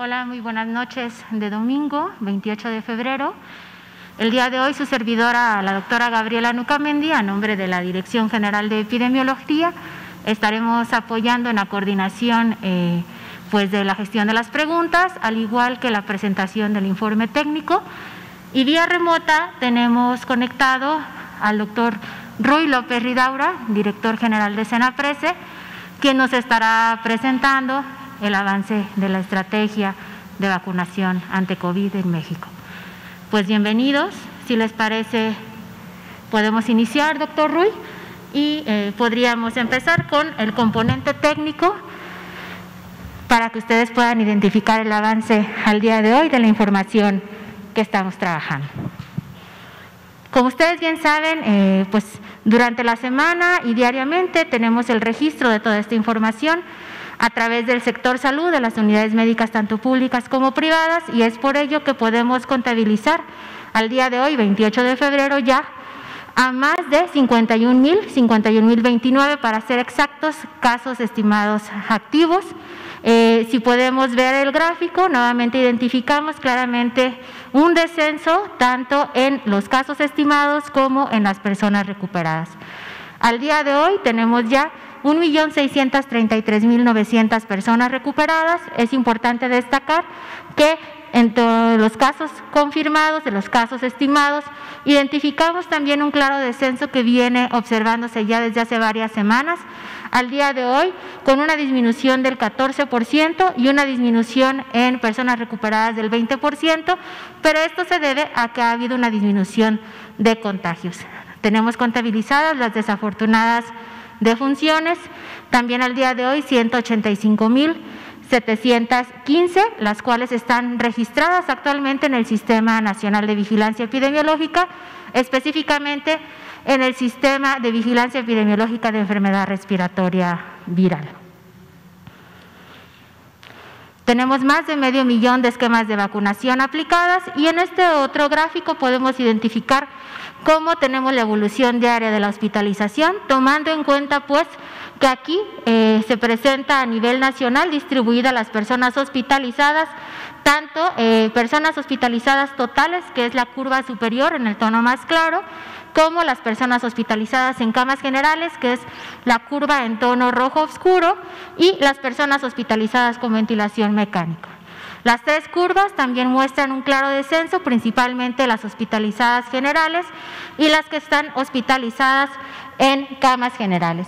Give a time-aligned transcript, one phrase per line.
[0.00, 3.34] Hola, muy buenas noches de domingo, 28 de febrero.
[4.16, 8.30] El día de hoy su servidora, la doctora Gabriela Nucamendi, a nombre de la Dirección
[8.30, 9.72] General de Epidemiología,
[10.24, 13.02] estaremos apoyando en la coordinación eh,
[13.50, 17.82] pues de la gestión de las preguntas, al igual que la presentación del informe técnico.
[18.52, 21.00] Y vía remota tenemos conectado
[21.42, 21.94] al doctor
[22.38, 25.34] Ruy López Ridaura, director general de Senaprese,
[25.98, 27.82] quien nos estará presentando
[28.20, 29.94] el avance de la estrategia
[30.38, 32.48] de vacunación ante COVID en México.
[33.30, 34.14] Pues bienvenidos,
[34.46, 35.34] si les parece,
[36.30, 37.68] podemos iniciar, doctor Ruy,
[38.32, 41.74] y eh, podríamos empezar con el componente técnico
[43.26, 47.22] para que ustedes puedan identificar el avance al día de hoy de la información
[47.74, 48.66] que estamos trabajando.
[50.30, 52.04] Como ustedes bien saben, eh, pues
[52.44, 56.60] durante la semana y diariamente tenemos el registro de toda esta información
[57.18, 61.38] a través del sector salud, de las unidades médicas tanto públicas como privadas, y es
[61.38, 63.22] por ello que podemos contabilizar
[63.72, 65.64] al día de hoy, 28 de febrero, ya
[66.34, 72.44] a más de 51 mil, 51 mil 29 para ser exactos, casos estimados activos.
[73.02, 77.18] Eh, si podemos ver el gráfico, nuevamente identificamos claramente
[77.52, 82.50] un descenso tanto en los casos estimados como en las personas recuperadas.
[83.18, 84.70] Al día de hoy tenemos ya
[85.04, 88.60] 1.633.900 personas recuperadas.
[88.76, 90.04] Es importante destacar
[90.56, 90.78] que
[91.12, 94.44] en todos los casos confirmados, en los casos estimados,
[94.84, 99.58] identificamos también un claro descenso que viene observándose ya desde hace varias semanas.
[100.10, 100.92] Al día de hoy,
[101.24, 106.96] con una disminución del 14% y una disminución en personas recuperadas del 20%,
[107.42, 109.80] pero esto se debe a que ha habido una disminución
[110.16, 110.98] de contagios.
[111.42, 113.64] Tenemos contabilizadas las desafortunadas
[114.20, 114.98] defunciones,
[115.50, 117.76] también al día de hoy 185 mil
[118.28, 124.68] 715, las cuales están registradas actualmente en el Sistema Nacional de Vigilancia Epidemiológica,
[125.14, 126.18] específicamente
[126.66, 131.08] en el Sistema de Vigilancia Epidemiológica de Enfermedad Respiratoria Viral.
[134.04, 138.74] Tenemos más de medio millón de esquemas de vacunación aplicadas y en este otro gráfico
[138.76, 139.88] podemos identificar
[140.48, 144.46] cómo tenemos la evolución diaria de la hospitalización, tomando en cuenta pues
[144.98, 149.90] que aquí eh, se presenta a nivel nacional distribuida las personas hospitalizadas,
[150.44, 155.42] tanto eh, personas hospitalizadas totales, que es la curva superior en el tono más claro,
[155.94, 158.80] como las personas hospitalizadas en camas generales, que es
[159.26, 161.18] la curva en tono rojo oscuro,
[161.58, 164.57] y las personas hospitalizadas con ventilación mecánica.
[165.08, 170.04] Las tres curvas también muestran un claro descenso, principalmente las hospitalizadas generales
[170.58, 172.28] y las que están hospitalizadas
[172.76, 174.06] en camas generales.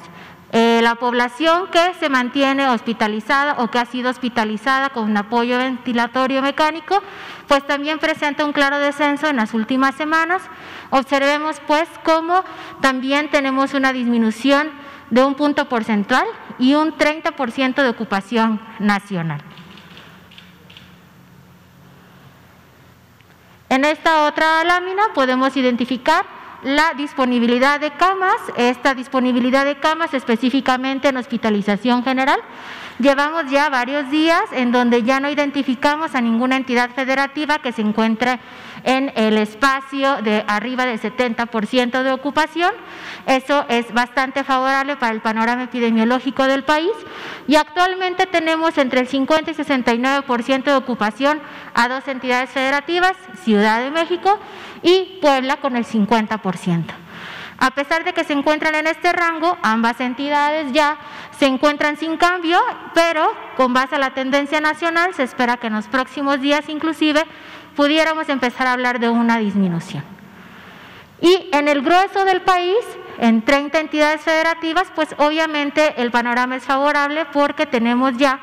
[0.53, 5.57] Eh, la población que se mantiene hospitalizada o que ha sido hospitalizada con un apoyo
[5.57, 7.03] ventilatorio mecánico,
[7.49, 10.43] pues también presenta un claro descenso en las últimas semanas.
[10.91, 12.45] Observemos pues cómo
[12.83, 14.71] también tenemos una disminución
[15.09, 16.27] de un punto porcentual
[16.59, 19.43] y un 30% de ocupación nacional.
[23.71, 26.27] En esta otra lámina podemos identificar
[26.65, 32.41] la disponibilidad de camas, esta disponibilidad de camas específicamente en hospitalización general.
[33.01, 37.81] Llevamos ya varios días en donde ya no identificamos a ninguna entidad federativa que se
[37.81, 38.39] encuentre
[38.85, 42.73] en el espacio de arriba del 70% de ocupación.
[43.25, 46.93] Eso es bastante favorable para el panorama epidemiológico del país
[47.49, 51.41] y actualmente tenemos entre el 50 y 69% de ocupación
[51.73, 54.39] a dos entidades federativas, Ciudad de México
[54.83, 56.85] y Puebla con el 50%.
[57.61, 60.97] A pesar de que se encuentran en este rango, ambas entidades ya
[61.39, 62.59] se encuentran sin cambio,
[62.95, 67.23] pero con base a la tendencia nacional se espera que en los próximos días inclusive
[67.77, 70.03] pudiéramos empezar a hablar de una disminución.
[71.21, 72.79] Y en el grueso del país,
[73.19, 78.41] en 30 entidades federativas, pues obviamente el panorama es favorable porque tenemos ya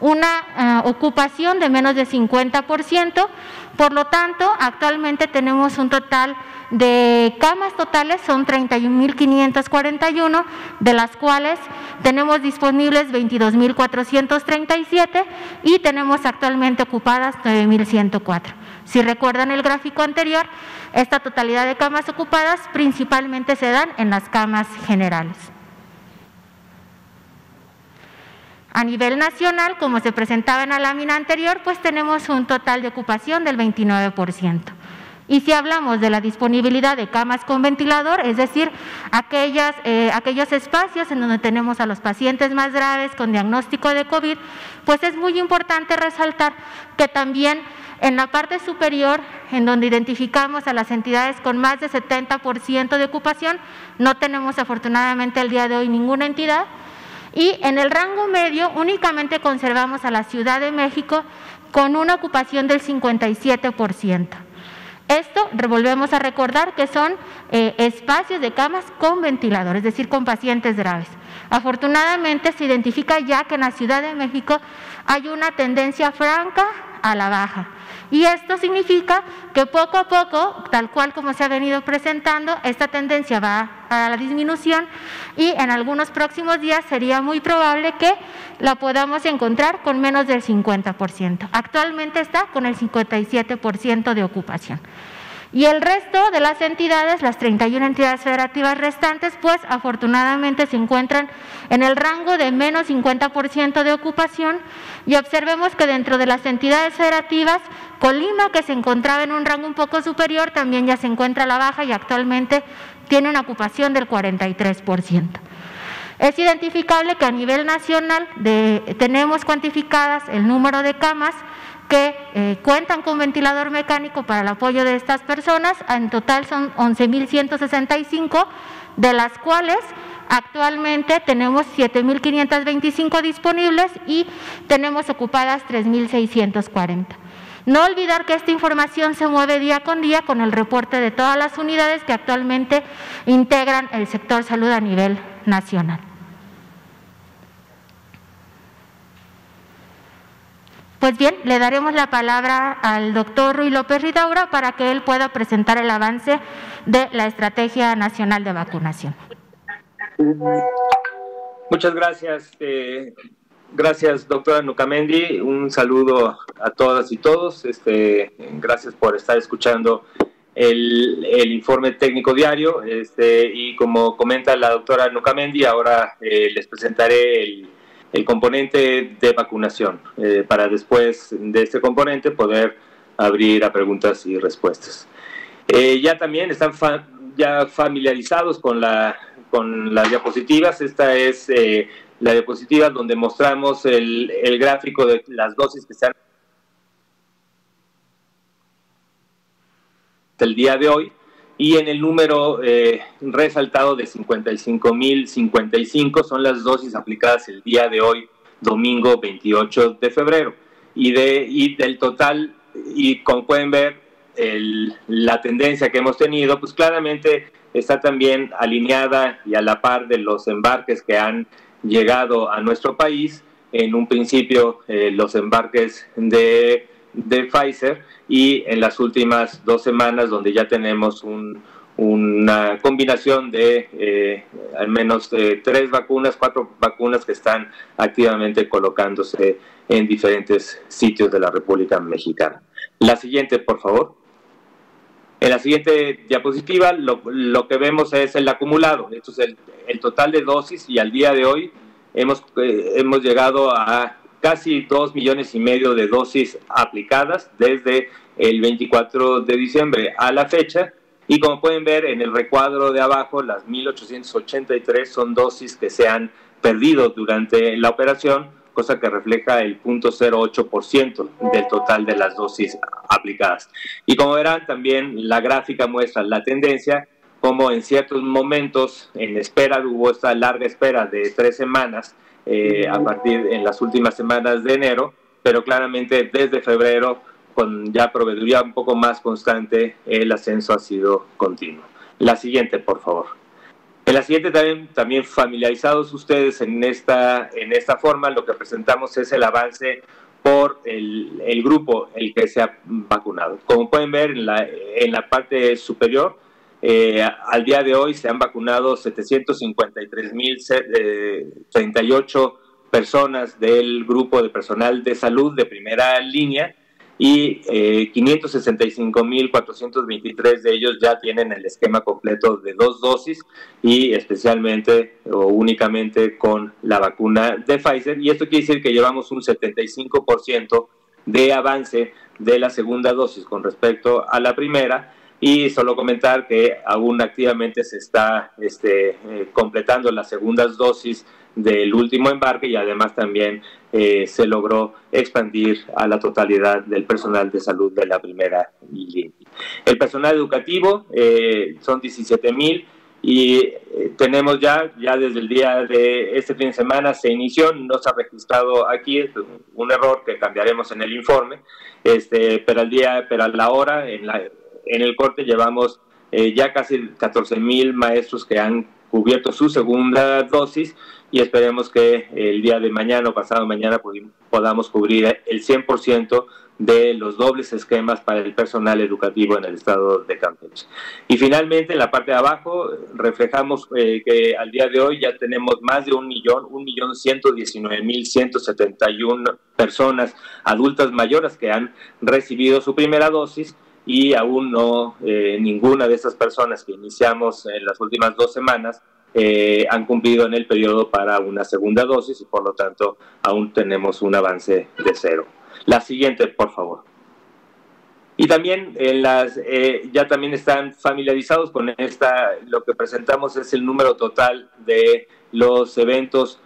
[0.00, 3.28] una eh, ocupación de menos de 50%,
[3.76, 6.36] por lo tanto, actualmente tenemos un total
[6.70, 10.44] de camas totales, son 31.541,
[10.80, 11.58] de las cuales
[12.02, 15.24] tenemos disponibles 22.437
[15.62, 18.42] y tenemos actualmente ocupadas 9.104.
[18.84, 20.46] Si recuerdan el gráfico anterior,
[20.92, 25.36] esta totalidad de camas ocupadas principalmente se dan en las camas generales.
[28.72, 32.88] A nivel nacional, como se presentaba en la lámina anterior, pues tenemos un total de
[32.88, 34.75] ocupación del 29%.
[35.28, 38.70] Y si hablamos de la disponibilidad de camas con ventilador, es decir,
[39.32, 44.38] eh, aquellos espacios en donde tenemos a los pacientes más graves con diagnóstico de COVID,
[44.84, 46.54] pues es muy importante resaltar
[46.96, 47.60] que también
[48.00, 49.20] en la parte superior,
[49.50, 53.58] en donde identificamos a las entidades con más de 70% de ocupación,
[53.98, 56.66] no tenemos afortunadamente el día de hoy ninguna entidad.
[57.34, 61.24] Y en el rango medio únicamente conservamos a la Ciudad de México
[61.72, 64.45] con una ocupación del 57%.
[65.08, 67.14] Esto, volvemos a recordar que son
[67.52, 71.08] eh, espacios de camas con ventilador, es decir, con pacientes graves.
[71.48, 74.60] Afortunadamente se identifica ya que en la Ciudad de México
[75.06, 76.66] hay una tendencia franca
[77.02, 77.68] a la baja.
[78.10, 79.22] Y esto significa
[79.52, 84.08] que poco a poco, tal cual como se ha venido presentando, esta tendencia va a
[84.08, 84.86] la disminución
[85.36, 88.14] y en algunos próximos días sería muy probable que
[88.58, 91.48] la podamos encontrar con menos del 50%.
[91.52, 94.80] Actualmente está con el 57% de ocupación.
[95.52, 101.28] Y el resto de las entidades, las 31 entidades federativas restantes, pues afortunadamente se encuentran
[101.70, 104.58] en el rango de menos 50% de ocupación
[105.06, 107.60] y observemos que dentro de las entidades federativas,
[108.00, 111.46] Colima, que se encontraba en un rango un poco superior, también ya se encuentra a
[111.46, 112.64] la baja y actualmente
[113.08, 115.28] tiene una ocupación del 43%.
[116.18, 118.26] Es identificable que a nivel nacional
[118.98, 121.34] tenemos cuantificadas el número de camas
[121.88, 125.76] que eh, cuentan con ventilador mecánico para el apoyo de estas personas.
[125.88, 128.46] En total son 11.165,
[128.96, 129.78] de las cuales
[130.28, 134.26] actualmente tenemos 7.525 disponibles y
[134.66, 137.06] tenemos ocupadas 3.640.
[137.66, 141.36] No olvidar que esta información se mueve día con día con el reporte de todas
[141.36, 142.84] las unidades que actualmente
[143.26, 146.05] integran el sector salud a nivel nacional.
[150.98, 155.28] Pues bien, le daremos la palabra al doctor Ruy López Ridaura para que él pueda
[155.28, 156.40] presentar el avance
[156.86, 159.14] de la Estrategia Nacional de Vacunación.
[161.70, 162.50] Muchas gracias.
[162.60, 163.12] Eh,
[163.72, 165.40] gracias, doctora Nucamendi.
[165.40, 167.66] Un saludo a todas y todos.
[167.66, 170.06] Este, gracias por estar escuchando
[170.54, 172.82] el, informe técnico diario.
[172.82, 177.68] Este, y como comenta la doctora Nucamendi, ahora eh, les presentaré el
[178.12, 182.76] el componente de vacunación, eh, para después de este componente poder
[183.16, 185.06] abrir a preguntas y respuestas.
[185.68, 186.72] Eh, ya también están
[187.36, 189.16] ya familiarizados con, la,
[189.50, 190.80] con las diapositivas.
[190.80, 191.88] Esta es eh,
[192.20, 196.12] la diapositiva donde mostramos el, el gráfico de las dosis que están
[200.38, 201.12] el día de hoy
[201.58, 208.02] y en el número eh, resaltado de 55.055 son las dosis aplicadas el día de
[208.02, 208.28] hoy,
[208.60, 210.54] domingo 28 de febrero.
[210.94, 212.54] Y, de, y del total,
[212.94, 214.04] y como pueden ver,
[215.08, 220.18] la tendencia que hemos tenido, pues claramente está también alineada y a la par de
[220.18, 221.46] los embarques que han
[221.82, 223.44] llegado a nuestro país.
[223.72, 230.30] En un principio, eh, los embarques de de Pfizer y en las últimas dos semanas
[230.30, 231.24] donde ya tenemos
[231.96, 234.44] una combinación de eh,
[234.78, 239.58] al menos eh, tres vacunas, cuatro vacunas que están activamente colocándose
[239.88, 242.62] en diferentes sitios de la República Mexicana.
[242.98, 244.14] La siguiente, por favor.
[245.40, 249.38] En la siguiente diapositiva lo, que vemos es el acumulado, esto es
[249.86, 251.70] el, total de dosis y al día de hoy
[252.14, 258.60] hemos, eh, hemos llegado a casi dos millones y medio de dosis aplicadas desde el
[258.60, 260.92] 24 de diciembre a la fecha.
[261.26, 266.06] Y como pueden ver en el recuadro de abajo, las 1.883 son dosis que se
[266.06, 272.78] han perdido durante la operación, cosa que refleja el 0.08% del total de las dosis
[273.08, 273.68] aplicadas.
[274.06, 277.08] Y como verán, también la gráfica muestra la tendencia,
[277.40, 282.14] como en ciertos momentos en espera, hubo esta larga espera de tres semanas,
[282.46, 285.12] eh, a partir en las últimas semanas de enero,
[285.42, 287.20] pero claramente desde febrero,
[287.54, 291.82] con ya proveeduría un poco más constante, el ascenso ha sido continuo.
[292.18, 293.26] La siguiente, por favor.
[294.04, 299.16] En la siguiente también, también familiarizados ustedes en esta, en esta forma, lo que presentamos
[299.16, 300.02] es el avance
[300.42, 303.58] por el, el grupo el que se ha vacunado.
[303.66, 304.64] Como pueden ver en la,
[304.96, 306.38] en la parte superior,
[306.82, 311.50] eh, al día de hoy se han vacunado 753.038 eh,
[312.90, 316.76] personas del grupo de personal de salud de primera línea
[317.18, 323.40] y eh, 565.423 de ellos ya tienen el esquema completo de dos dosis
[323.82, 328.20] y especialmente o únicamente con la vacuna de Pfizer.
[328.20, 330.88] Y esto quiere decir que llevamos un 75%
[331.24, 335.14] de avance de la segunda dosis con respecto a la primera
[335.46, 341.24] y solo comentar que aún activamente se está este, eh, completando las segundas dosis
[341.54, 343.62] del último embarque y además también
[343.92, 349.30] eh, se logró expandir a la totalidad del personal de salud de la primera línea.
[349.84, 352.84] El personal educativo eh, son 17 mil
[353.22, 353.72] y
[354.18, 358.10] tenemos ya, ya desde el día de este fin de semana se inició, no se
[358.10, 359.24] ha registrado aquí
[359.74, 361.60] un error que cambiaremos en el informe,
[362.02, 364.42] este, pero al día, pero a la hora, en la
[364.86, 366.00] en el corte llevamos
[366.32, 370.96] eh, ya casi 14 mil maestros que han cubierto su segunda dosis
[371.30, 374.00] y esperemos que el día de mañana o pasado mañana
[374.50, 376.46] podamos cubrir el 100%
[376.78, 380.86] de los dobles esquemas para el personal educativo en el estado de Campeche.
[381.26, 385.36] Y finalmente, en la parte de abajo, reflejamos eh, que al día de hoy ya
[385.36, 388.58] tenemos más de un millón, un millón ciento diecinueve mil ciento
[389.74, 393.74] personas adultas mayores que han recibido su primera dosis
[394.06, 399.02] y aún no eh, ninguna de esas personas que iniciamos en las últimas dos semanas
[399.34, 403.72] eh, han cumplido en el periodo para una segunda dosis y por lo tanto aún
[403.72, 405.46] tenemos un avance de cero.
[405.84, 407.04] La siguiente, por favor.
[408.38, 413.74] Y también en las, eh, ya también están familiarizados con esta, lo que presentamos es
[413.74, 416.60] el número total de los eventos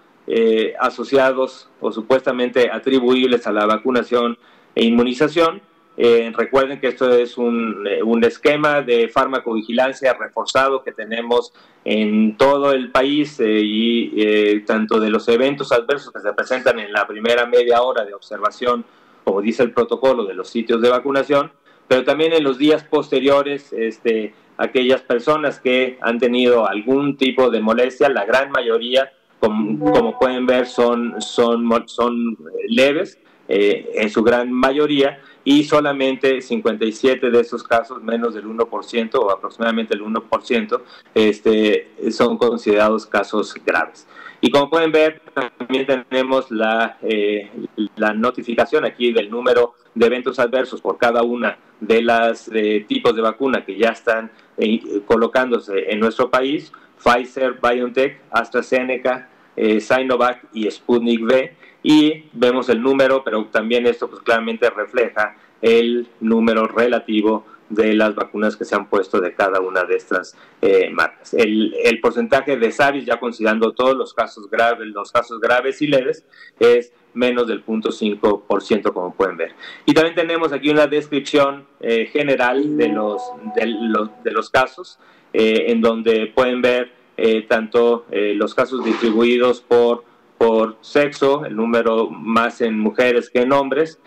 [0.78, 4.38] asociados o supuestamente atribuibles a la vacunación
[4.76, 5.61] e inmunización
[5.97, 11.52] eh, recuerden que esto es un, eh, un, esquema de farmacovigilancia reforzado que tenemos
[11.85, 16.92] en todo el país eh, y tanto de los eventos adversos que se presentan en
[16.92, 18.85] la primera media hora de observación,
[19.25, 21.52] como dice el protocolo de los sitios de vacunación,
[21.88, 27.61] pero también en los días posteriores, este, aquellas personas que han tenido algún tipo de
[27.61, 33.18] molestia, la gran mayoría, como, como pueden ver, son, son, son leves,
[33.52, 39.95] en su gran mayoría, y solamente 57 de esos casos, menos del 1% o aproximadamente
[39.95, 40.83] el 1%,
[41.14, 44.07] este, son considerados casos graves.
[44.42, 45.21] Y como pueden ver,
[45.59, 47.50] también tenemos la, eh,
[47.97, 53.14] la notificación aquí del número de eventos adversos por cada una de las eh, tipos
[53.14, 60.71] de vacuna que ya están eh, colocándose en nuestro país, Pfizer, BioNTech, AstraZeneca, Sinovac y
[60.71, 67.44] Sputnik V y vemos el número, pero también esto pues claramente refleja el número relativo
[67.70, 71.32] de las vacunas que se han puesto de cada una de estas eh, marcas.
[71.34, 71.72] El,
[72.02, 76.25] porcentaje de SARS, ya considerando todos los casos graves, los casos graves y leves,
[76.58, 79.52] es menos del 0.5%, como pueden ver.
[79.87, 83.22] Y también tenemos aquí una descripción eh, general de los,
[83.54, 84.99] de los, de los casos,
[85.32, 87.00] eh, en donde pueden ver
[87.49, 90.04] tanto los casos distribuidos por
[90.40, 94.00] por sexo, el número más en mujeres que en hombres,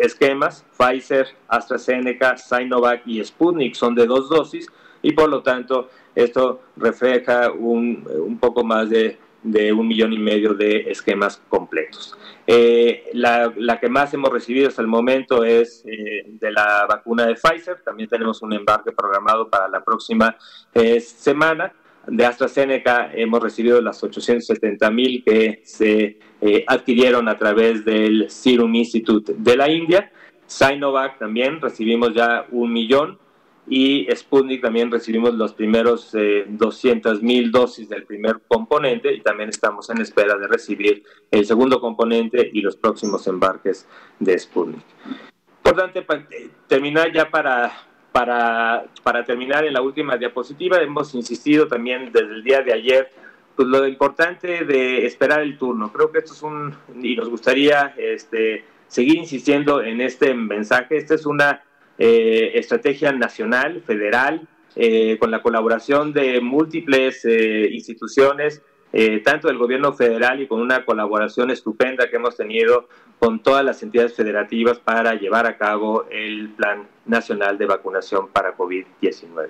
[0.00, 4.66] esquemas, Pfizer, AstraZeneca, Sinovac y Sputnik, son de dos dosis
[5.02, 10.18] y por lo tanto esto refleja un, un poco más de de un millón y
[10.18, 12.16] medio de esquemas completos.
[12.46, 17.34] Eh, la, que más hemos recibido hasta el momento es eh, de la vacuna de
[17.34, 17.82] Pfizer.
[17.84, 20.36] También tenemos un embarque programado para la próxima
[20.74, 21.72] eh, semana.
[22.06, 26.18] De AstraZeneca hemos recibido las 870 mil que se
[26.66, 30.10] adquirieron a través del Serum Institute de la India.
[30.46, 33.18] Sinovac también recibimos ya un millón
[33.66, 39.48] y Sputnik también recibimos los primeros eh, 200 mil dosis del primer componente y también
[39.48, 43.86] estamos en espera de recibir el segundo componente y los próximos embarques
[44.18, 44.82] de Sputnik.
[45.64, 47.72] Importante eh, terminar ya para,
[48.10, 53.10] para, para terminar en la última diapositiva, hemos insistido también desde el día de ayer
[53.54, 55.92] pues lo importante de esperar el turno.
[55.92, 60.96] Creo que esto es un, y nos gustaría este, seguir insistiendo en este mensaje.
[60.96, 61.62] Esta es una
[61.98, 68.62] eh, estrategia nacional, federal, eh, con la colaboración de múltiples eh, instituciones,
[69.24, 73.82] tanto del gobierno federal y con una colaboración estupenda que hemos tenido con todas las
[73.82, 79.48] entidades federativas para llevar a cabo el Plan Nacional de Vacunación para COVID-19.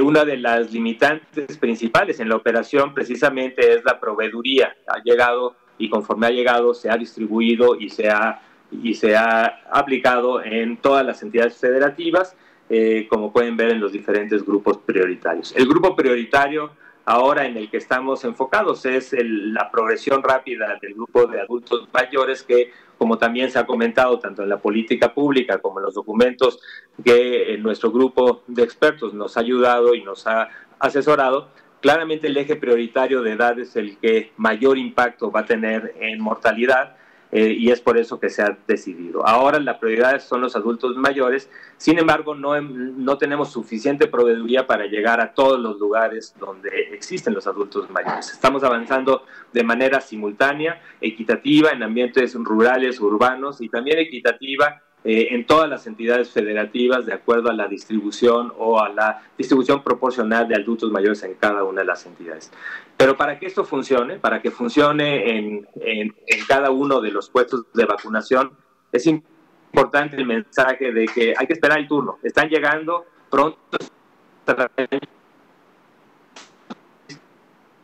[0.00, 4.76] una de las limitantes principales en la operación precisamente es la proveeduría.
[4.86, 9.62] Ha llegado y conforme ha llegado se ha distribuido y se ha, y se ha
[9.70, 12.36] aplicado en todas las entidades federativas,
[12.68, 15.54] eh, como pueden ver en los diferentes grupos prioritarios.
[15.56, 16.72] El grupo prioritario
[17.04, 22.42] ahora en el que estamos enfocados es la progresión rápida del grupo de adultos mayores
[22.42, 26.58] que, como también se ha comentado tanto en la política pública como en los documentos
[27.04, 30.48] que eh, nuestro grupo de expertos nos ha ayudado y nos ha
[30.80, 31.48] asesorado,
[31.80, 36.20] claramente el eje prioritario de edad es el que mayor impacto va a tener en
[36.20, 36.96] mortalidad
[37.32, 39.26] eh, y es por eso que se ha decidido.
[39.26, 44.86] Ahora la prioridad son los adultos mayores, sin embargo no, no tenemos suficiente proveeduría para
[44.86, 48.30] llegar a todos los lugares donde existen los adultos mayores.
[48.30, 55.46] Estamos avanzando de manera simultánea, equitativa en ambientes rurales, urbanos y también equitativa eh, en
[55.46, 60.56] todas las entidades federativas de acuerdo a la distribución o a la distribución proporcional de
[60.56, 62.50] adultos mayores en cada una de las entidades.
[62.96, 66.12] Pero para que esto funcione, para que funcione en, en,
[66.48, 68.50] cada uno de los puestos de vacunación,
[68.90, 72.18] es importante el mensaje de que hay que esperar el turno.
[72.24, 73.78] Están llegando pronto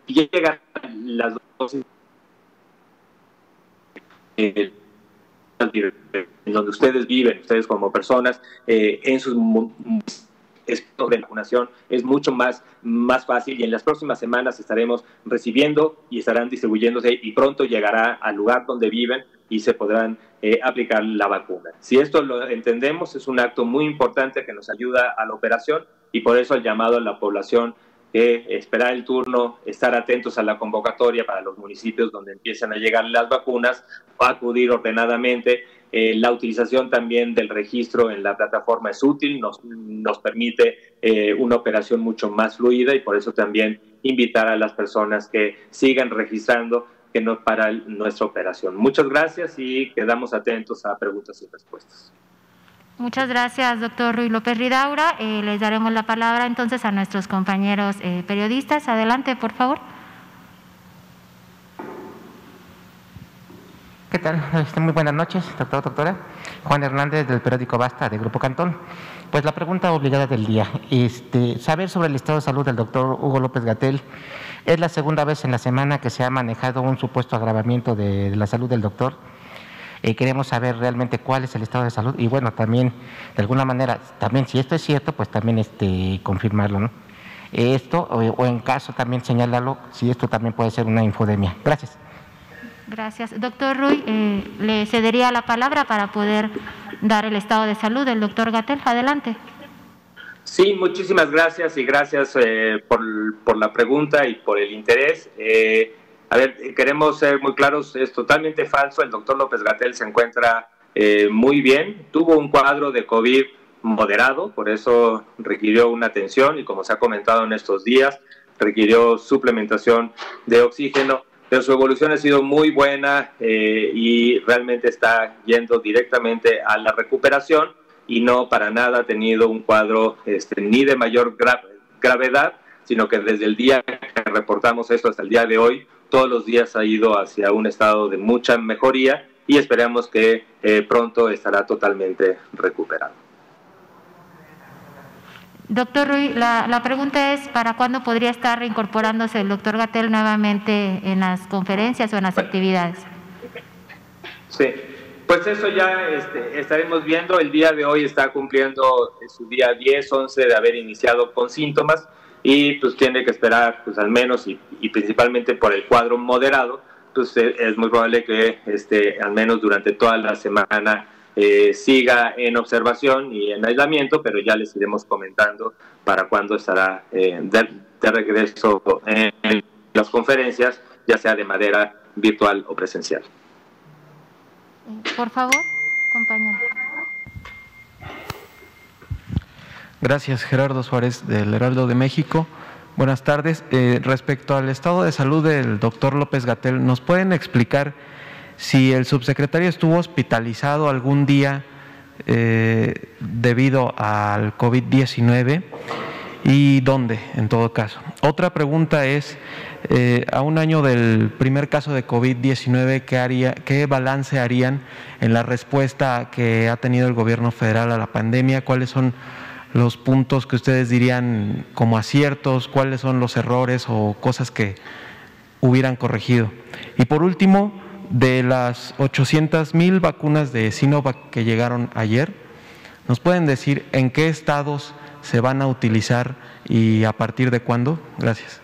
[0.08, 0.58] y llegan
[1.04, 1.84] las dosis.
[4.36, 4.72] Eh,
[5.72, 9.36] en donde ustedes viven, ustedes como personas, eh, en sus
[10.66, 16.20] de vacunación es mucho más, más fácil y en las próximas semanas estaremos recibiendo y
[16.20, 21.26] estarán distribuyéndose y pronto llegará al lugar donde viven y se podrán eh, aplicar la
[21.26, 21.70] vacuna.
[21.80, 25.84] Si esto lo entendemos, es un acto muy importante que nos ayuda a la operación
[26.10, 27.74] y por eso el llamado a la población
[28.12, 32.76] que esperar el turno, estar atentos a la convocatoria para los municipios donde empiezan a
[32.76, 33.84] llegar las vacunas,
[34.18, 35.64] acudir ordenadamente.
[35.90, 41.34] Eh, la utilización también del registro en la plataforma es útil, nos, nos permite eh,
[41.34, 46.10] una operación mucho más fluida y por eso también invitar a las personas que sigan
[46.10, 48.74] registrando que no para nuestra operación.
[48.74, 52.12] Muchas gracias y quedamos atentos a preguntas y respuestas.
[52.98, 55.14] Muchas gracias, doctor Ruy López Ridaura.
[55.18, 58.86] Eh, les daremos la palabra entonces a nuestros compañeros eh, periodistas.
[58.86, 59.78] Adelante, por favor.
[64.10, 64.44] ¿Qué tal?
[64.52, 66.16] Este, muy buenas noches, doctor, doctora.
[66.64, 68.76] Juan Hernández del periódico Basta de Grupo Cantón.
[69.30, 73.18] Pues la pregunta obligada del día, este, saber sobre el estado de salud del doctor
[73.18, 74.02] Hugo López Gatel.
[74.66, 78.36] Es la segunda vez en la semana que se ha manejado un supuesto agravamiento de
[78.36, 79.16] la salud del doctor
[80.02, 82.92] eh, queremos saber realmente cuál es el estado de salud y bueno, también
[83.36, 86.90] de alguna manera, también si esto es cierto, pues también este, confirmarlo, ¿no?
[87.52, 91.54] Esto, o, en caso también señalarlo, si esto también puede ser una infodemia.
[91.62, 91.98] Gracias.
[92.86, 93.38] Gracias.
[93.38, 96.50] Doctor Ruy, eh, le cedería la palabra para poder
[97.02, 98.80] dar el estado de salud del doctor Gatel.
[98.84, 99.36] Adelante.
[100.44, 103.00] Sí, muchísimas gracias y gracias eh, por,
[103.44, 105.30] por, la pregunta y por el interés.
[105.38, 105.94] Eh,
[106.32, 110.66] a ver, queremos ser muy claros, es totalmente falso, el doctor López Gatel se encuentra
[110.94, 113.44] eh, muy bien, tuvo un cuadro de COVID
[113.82, 118.18] moderado, por eso requirió una atención y como se ha comentado en estos días,
[118.58, 120.10] requirió suplementación
[120.46, 126.62] de oxígeno, pero su evolución ha sido muy buena eh, y realmente está yendo directamente
[126.62, 127.72] a la recuperación
[128.06, 131.36] y no para nada ha tenido un cuadro este, ni de mayor
[132.00, 136.28] gravedad, sino que desde el día que reportamos esto hasta el día de hoy, todos
[136.28, 141.30] los días ha ido hacia un estado de mucha mejoría y esperamos que eh, pronto
[141.30, 143.14] estará totalmente recuperado.
[145.68, 151.00] Doctor Ruiz, la, la, pregunta es, ¿para cuándo podría estar reincorporándose el doctor Gatel nuevamente
[151.02, 152.98] en las conferencias o en las actividades?
[154.48, 154.66] Sí,
[155.26, 157.40] pues eso ya este, estaremos viendo.
[157.40, 162.06] El día de hoy está cumpliendo su día 10, 11 de haber iniciado con síntomas
[162.42, 166.82] y pues tiene que esperar pues al menos y, principalmente por el cuadro moderado,
[167.14, 172.34] pues eh, es muy probable que este, al menos durante toda la semana eh, siga
[172.36, 175.74] en observación y en aislamiento, pero ya les iremos comentando
[176.04, 182.64] para cuándo estará eh, de, regreso en, en las conferencias, ya sea de manera virtual
[182.68, 183.22] o presencial.
[185.16, 185.54] Por favor,
[186.12, 186.58] compañero.
[190.02, 192.48] Gracias, Gerardo Suárez del Heraldo de México.
[192.96, 193.62] Buenas tardes.
[193.70, 197.94] Eh, respecto al estado de salud del doctor López Gatel, ¿nos pueden explicar
[198.56, 201.64] si el subsecretario estuvo hospitalizado algún día
[202.26, 205.62] eh, debido al COVID-19
[206.42, 208.00] y dónde, en todo caso?
[208.22, 209.38] Otra pregunta es,
[209.88, 214.80] eh, a un año del primer caso de COVID-19, ¿qué, ¿qué balance harían
[215.20, 218.64] en la respuesta que ha tenido el gobierno federal a la pandemia?
[218.64, 219.14] ¿Cuáles son
[219.72, 224.74] los puntos que ustedes dirían como aciertos, cuáles son los errores o cosas que
[225.60, 226.50] hubieran corregido.
[226.98, 227.72] Y por último,
[228.10, 232.34] de las 800 mil vacunas de Sinovac que llegaron ayer,
[233.08, 236.36] ¿nos pueden decir en qué estados se van a utilizar
[236.68, 237.98] y a partir de cuándo?
[238.18, 238.60] Gracias.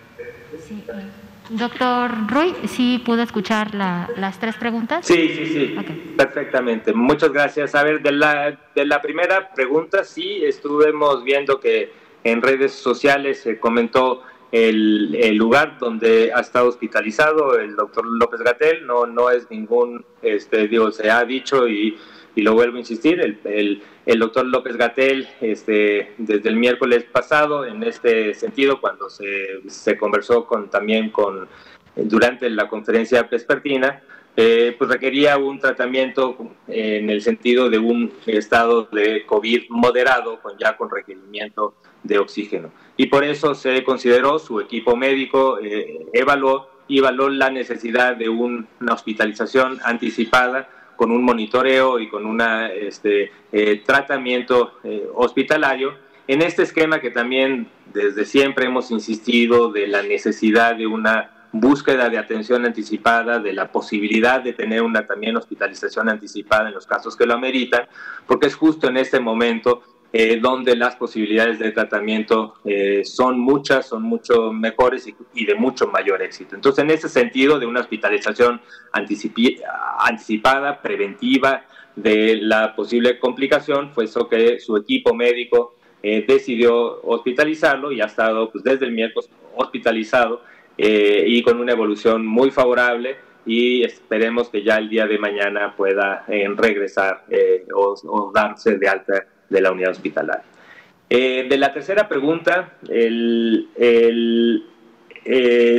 [1.50, 5.06] Doctor Ruy, ¿sí pudo escuchar las tres preguntas?
[5.06, 6.92] Sí, sí, sí, perfectamente.
[6.92, 7.74] Muchas gracias.
[7.74, 11.90] A ver, de la, de la primera pregunta, sí, estuvimos viendo que
[12.24, 18.40] en redes sociales se comentó el, el, lugar donde ha estado hospitalizado el doctor López
[18.40, 18.86] Gatel.
[18.86, 21.96] No, no es ningún, este, digo, se ha dicho y
[22.38, 27.64] y lo vuelvo a insistir, el, el, doctor López Gatel, este, desde el miércoles pasado,
[27.64, 31.48] en este sentido, cuando se, se conversó con, también con,
[31.96, 34.04] durante la conferencia vespertina,
[34.36, 36.36] eh, pues requería un tratamiento
[36.68, 41.74] en el sentido de un estado de COVID moderado, con ya con requerimiento
[42.04, 42.70] de oxígeno.
[42.96, 48.28] Y por eso se consideró, su equipo médico eh, evaluó y evaluó la necesidad de
[48.28, 52.42] una hospitalización anticipada con un monitoreo y con un
[52.74, 55.94] este, eh, tratamiento eh, hospitalario,
[56.26, 62.10] en este esquema que también desde siempre hemos insistido de la necesidad de una búsqueda
[62.10, 67.16] de atención anticipada, de la posibilidad de tener una también hospitalización anticipada en los casos
[67.16, 67.86] que lo ameritan,
[68.26, 73.88] porque es justo en este momento eh, donde las posibilidades de tratamiento eh, son muchas,
[73.88, 76.54] son mucho mejores y, de mucho mayor éxito.
[76.54, 78.58] Entonces, en ese sentido, de una hospitalización
[78.90, 87.92] anticipada, preventiva de la posible complicación, fue eso que su equipo médico eh, decidió hospitalizarlo
[87.92, 90.42] y ha estado pues, desde el miércoles hospitalizado
[90.80, 96.24] y con una evolución muy favorable y esperemos que ya el día de mañana pueda
[96.54, 97.24] regresar
[97.74, 100.44] o darse de alta de la unidad hospitalaria.
[101.10, 103.70] Eh, de la tercera pregunta, eh,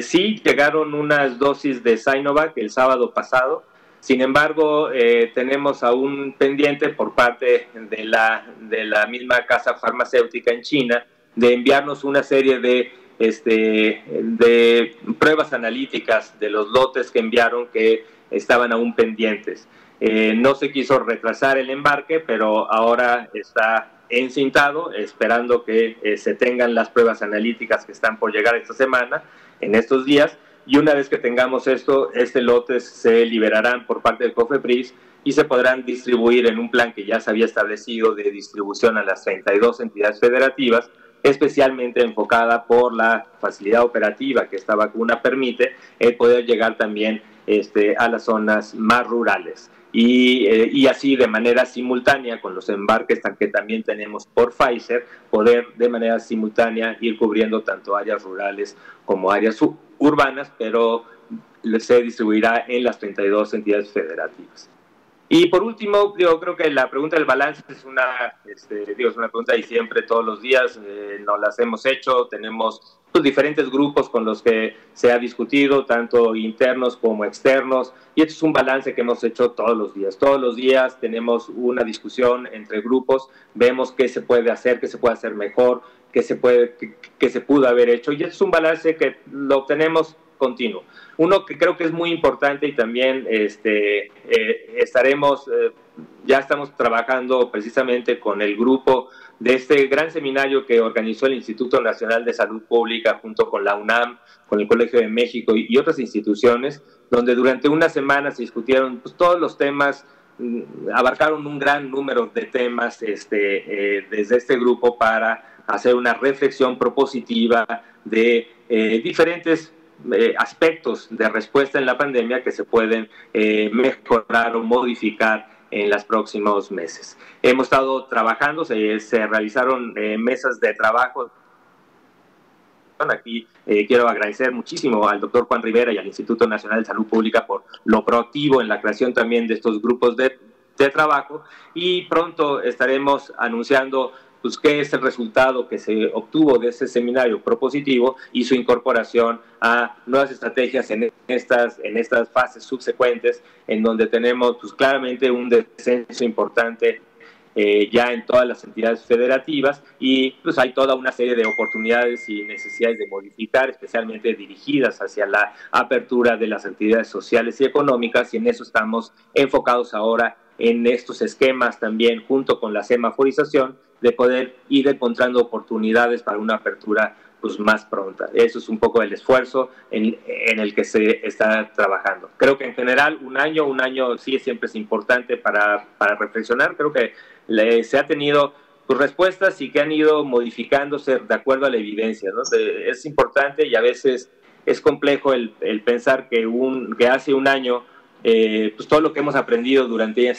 [0.02, 3.64] sí llegaron unas dosis de Sinovac el sábado pasado,
[4.00, 10.52] sin embargo, eh, tenemos aún pendiente por parte de la, de la misma casa farmacéutica
[10.52, 11.06] en China
[11.36, 18.06] de enviarnos una serie de, este, de pruebas analíticas de los lotes que enviaron que
[18.32, 19.68] estaban aún pendientes.
[20.00, 26.34] Eh, no se quiso retrasar el embarque, pero ahora está encintado, esperando que eh, se
[26.36, 29.24] tengan las pruebas analíticas que están por llegar esta semana,
[29.62, 34.24] en estos días, y una vez que tengamos esto, este lotes se liberarán por parte
[34.24, 38.32] del COFEPRIS y se podrán distribuir en un plan que ya se había establecido de
[38.32, 40.90] distribución a las 32 entidades federativas,
[41.24, 47.96] especialmente enfocada por la facilidad operativa que esta vacuna permite, el poder llegar también este,
[47.98, 49.70] a las zonas más rurales.
[49.92, 55.68] Eh, y, así de manera simultánea con los embarques que también tenemos por Pfizer, poder
[55.76, 59.60] de manera simultánea ir cubriendo tanto áreas rurales como áreas
[59.98, 61.06] urbanas, pero
[61.80, 64.70] se distribuirá en las 32 entidades federativas.
[65.32, 69.18] Y por último, yo creo que la pregunta del balance es una, este, digo, es
[69.18, 73.70] una pregunta y siempre, todos los días, eh, nos las hemos hecho, tenemos pues, diferentes
[73.70, 78.54] grupos con los que se ha discutido, tanto internos como externos, y esto es un
[78.54, 80.18] balance que hemos hecho todos los días.
[80.18, 84.98] Todos los días tenemos una discusión entre grupos, vemos qué se puede hacer, qué se
[84.98, 86.76] puede hacer mejor, qué se, puede,
[87.18, 90.84] qué, se pudo haber hecho, y esto es un balance que lo tenemos continuo.
[91.18, 95.72] Uno que creo que es muy importante y también este, eh, estaremos, eh,
[96.26, 101.82] ya estamos trabajando precisamente con el grupo de este gran seminario que organizó el Instituto
[101.82, 106.00] Nacional de Salud Pública junto con la UNAM, con el Colegio de México y, otras
[106.00, 110.06] instituciones, donde durante una semana se discutieron pues, todos los temas
[110.38, 116.14] mm, abarcaron un gran número de temas este, eh, desde este grupo para hacer una
[116.16, 118.48] reflexión propositiva de
[119.04, 119.74] diferentes
[120.14, 125.90] eh, aspectos de respuesta en la pandemia que se pueden eh, mejorar o modificar en
[125.90, 127.18] los próximos meses.
[127.42, 131.32] Hemos estado trabajando, se, realizaron eh, mesas de trabajo.
[133.00, 137.48] Aquí quiero agradecer muchísimo al doctor Juan Rivera y al Instituto Nacional de Salud Pública
[137.48, 140.38] por lo proactivo en la creación también de estos grupos de,
[140.78, 146.70] de trabajo y pronto estaremos anunciando pues, qué es el resultado que se obtuvo de
[146.70, 153.44] ese seminario propositivo y su incorporación a nuevas estrategias en estas, en estas fases subsecuentes,
[153.68, 157.02] en donde tenemos pues, claramente un descenso importante
[157.56, 162.30] eh, ya en todas las entidades federativas y pues hay toda una serie de oportunidades
[162.30, 168.34] y necesidades de modificar, especialmente dirigidas hacia la apertura de las actividades sociales y económicas
[168.34, 174.12] y en eso estamos enfocados ahora en estos esquemas también junto con la semaforización de
[174.12, 178.30] poder ir encontrando oportunidades para una apertura pues más pronta.
[178.34, 180.18] Eso es un poco el esfuerzo en,
[180.60, 182.30] el que se está trabajando.
[182.38, 186.76] Creo que en general un año, un año sí siempre es importante para, para reflexionar.
[186.76, 187.14] Creo que
[187.84, 188.54] se ha tenido
[188.88, 192.30] pues, respuestas y que han ido modificándose de acuerdo a la evidencia.
[192.34, 192.42] ¿no?
[192.86, 194.30] Es importante y a veces
[194.66, 197.84] es complejo el, el pensar que, un, que hace un año
[198.24, 200.34] eh, pues todo lo que hemos aprendido durante,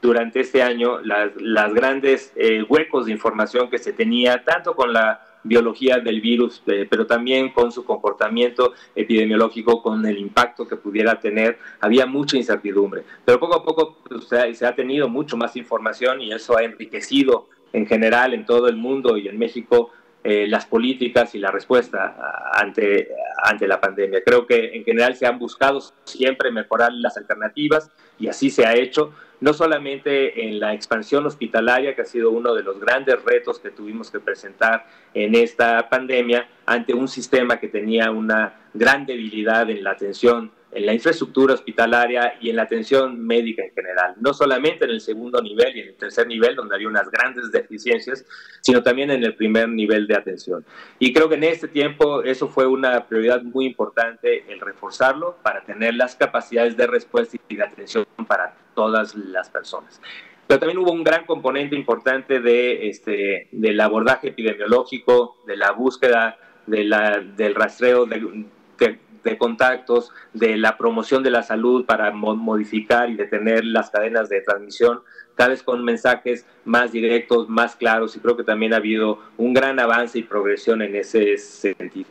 [0.00, 5.20] durante este año, las, grandes eh, huecos de información que se tenía, tanto con la
[5.46, 11.20] biología del virus, eh, pero también con su comportamiento epidemiológico, con el impacto que pudiera
[11.20, 13.04] tener, había mucha incertidumbre.
[13.24, 17.48] Pero poco a poco pues, se, ha, tenido mucho más información y eso ha enriquecido
[17.72, 19.90] en general en todo el mundo y en México
[20.28, 22.16] eh, las políticas y la respuesta
[22.52, 23.10] ante,
[23.44, 24.22] ante la pandemia.
[24.24, 28.74] Creo que en general se han buscado siempre mejorar las alternativas y así se ha
[28.74, 33.60] hecho no solamente en la expansión hospitalaria, que ha sido uno de los grandes retos
[33.60, 39.70] que tuvimos que presentar en esta pandemia, ante un sistema que tenía una gran debilidad
[39.70, 44.34] en la atención en la infraestructura hospitalaria y en la atención médica en general, no
[44.34, 48.24] solamente en el segundo nivel y en el tercer nivel, donde había unas grandes deficiencias,
[48.60, 50.64] sino también en el primer nivel de atención.
[50.98, 55.64] Y creo que en este tiempo eso fue una prioridad muy importante, el reforzarlo para
[55.64, 60.00] tener las capacidades de respuesta y de atención para todas las personas.
[60.46, 66.38] Pero también hubo un gran componente importante de, este, del abordaje epidemiológico, de la búsqueda
[66.66, 68.46] de la, del rastreo de,
[68.78, 68.98] de
[69.36, 75.00] contactos, de la promoción de la salud para modificar y detener las cadenas de transmisión,
[75.34, 79.52] cada vez con mensajes más directos, más claros, y creo que también ha habido un
[79.52, 82.10] gran avance y progresión en ese sentido.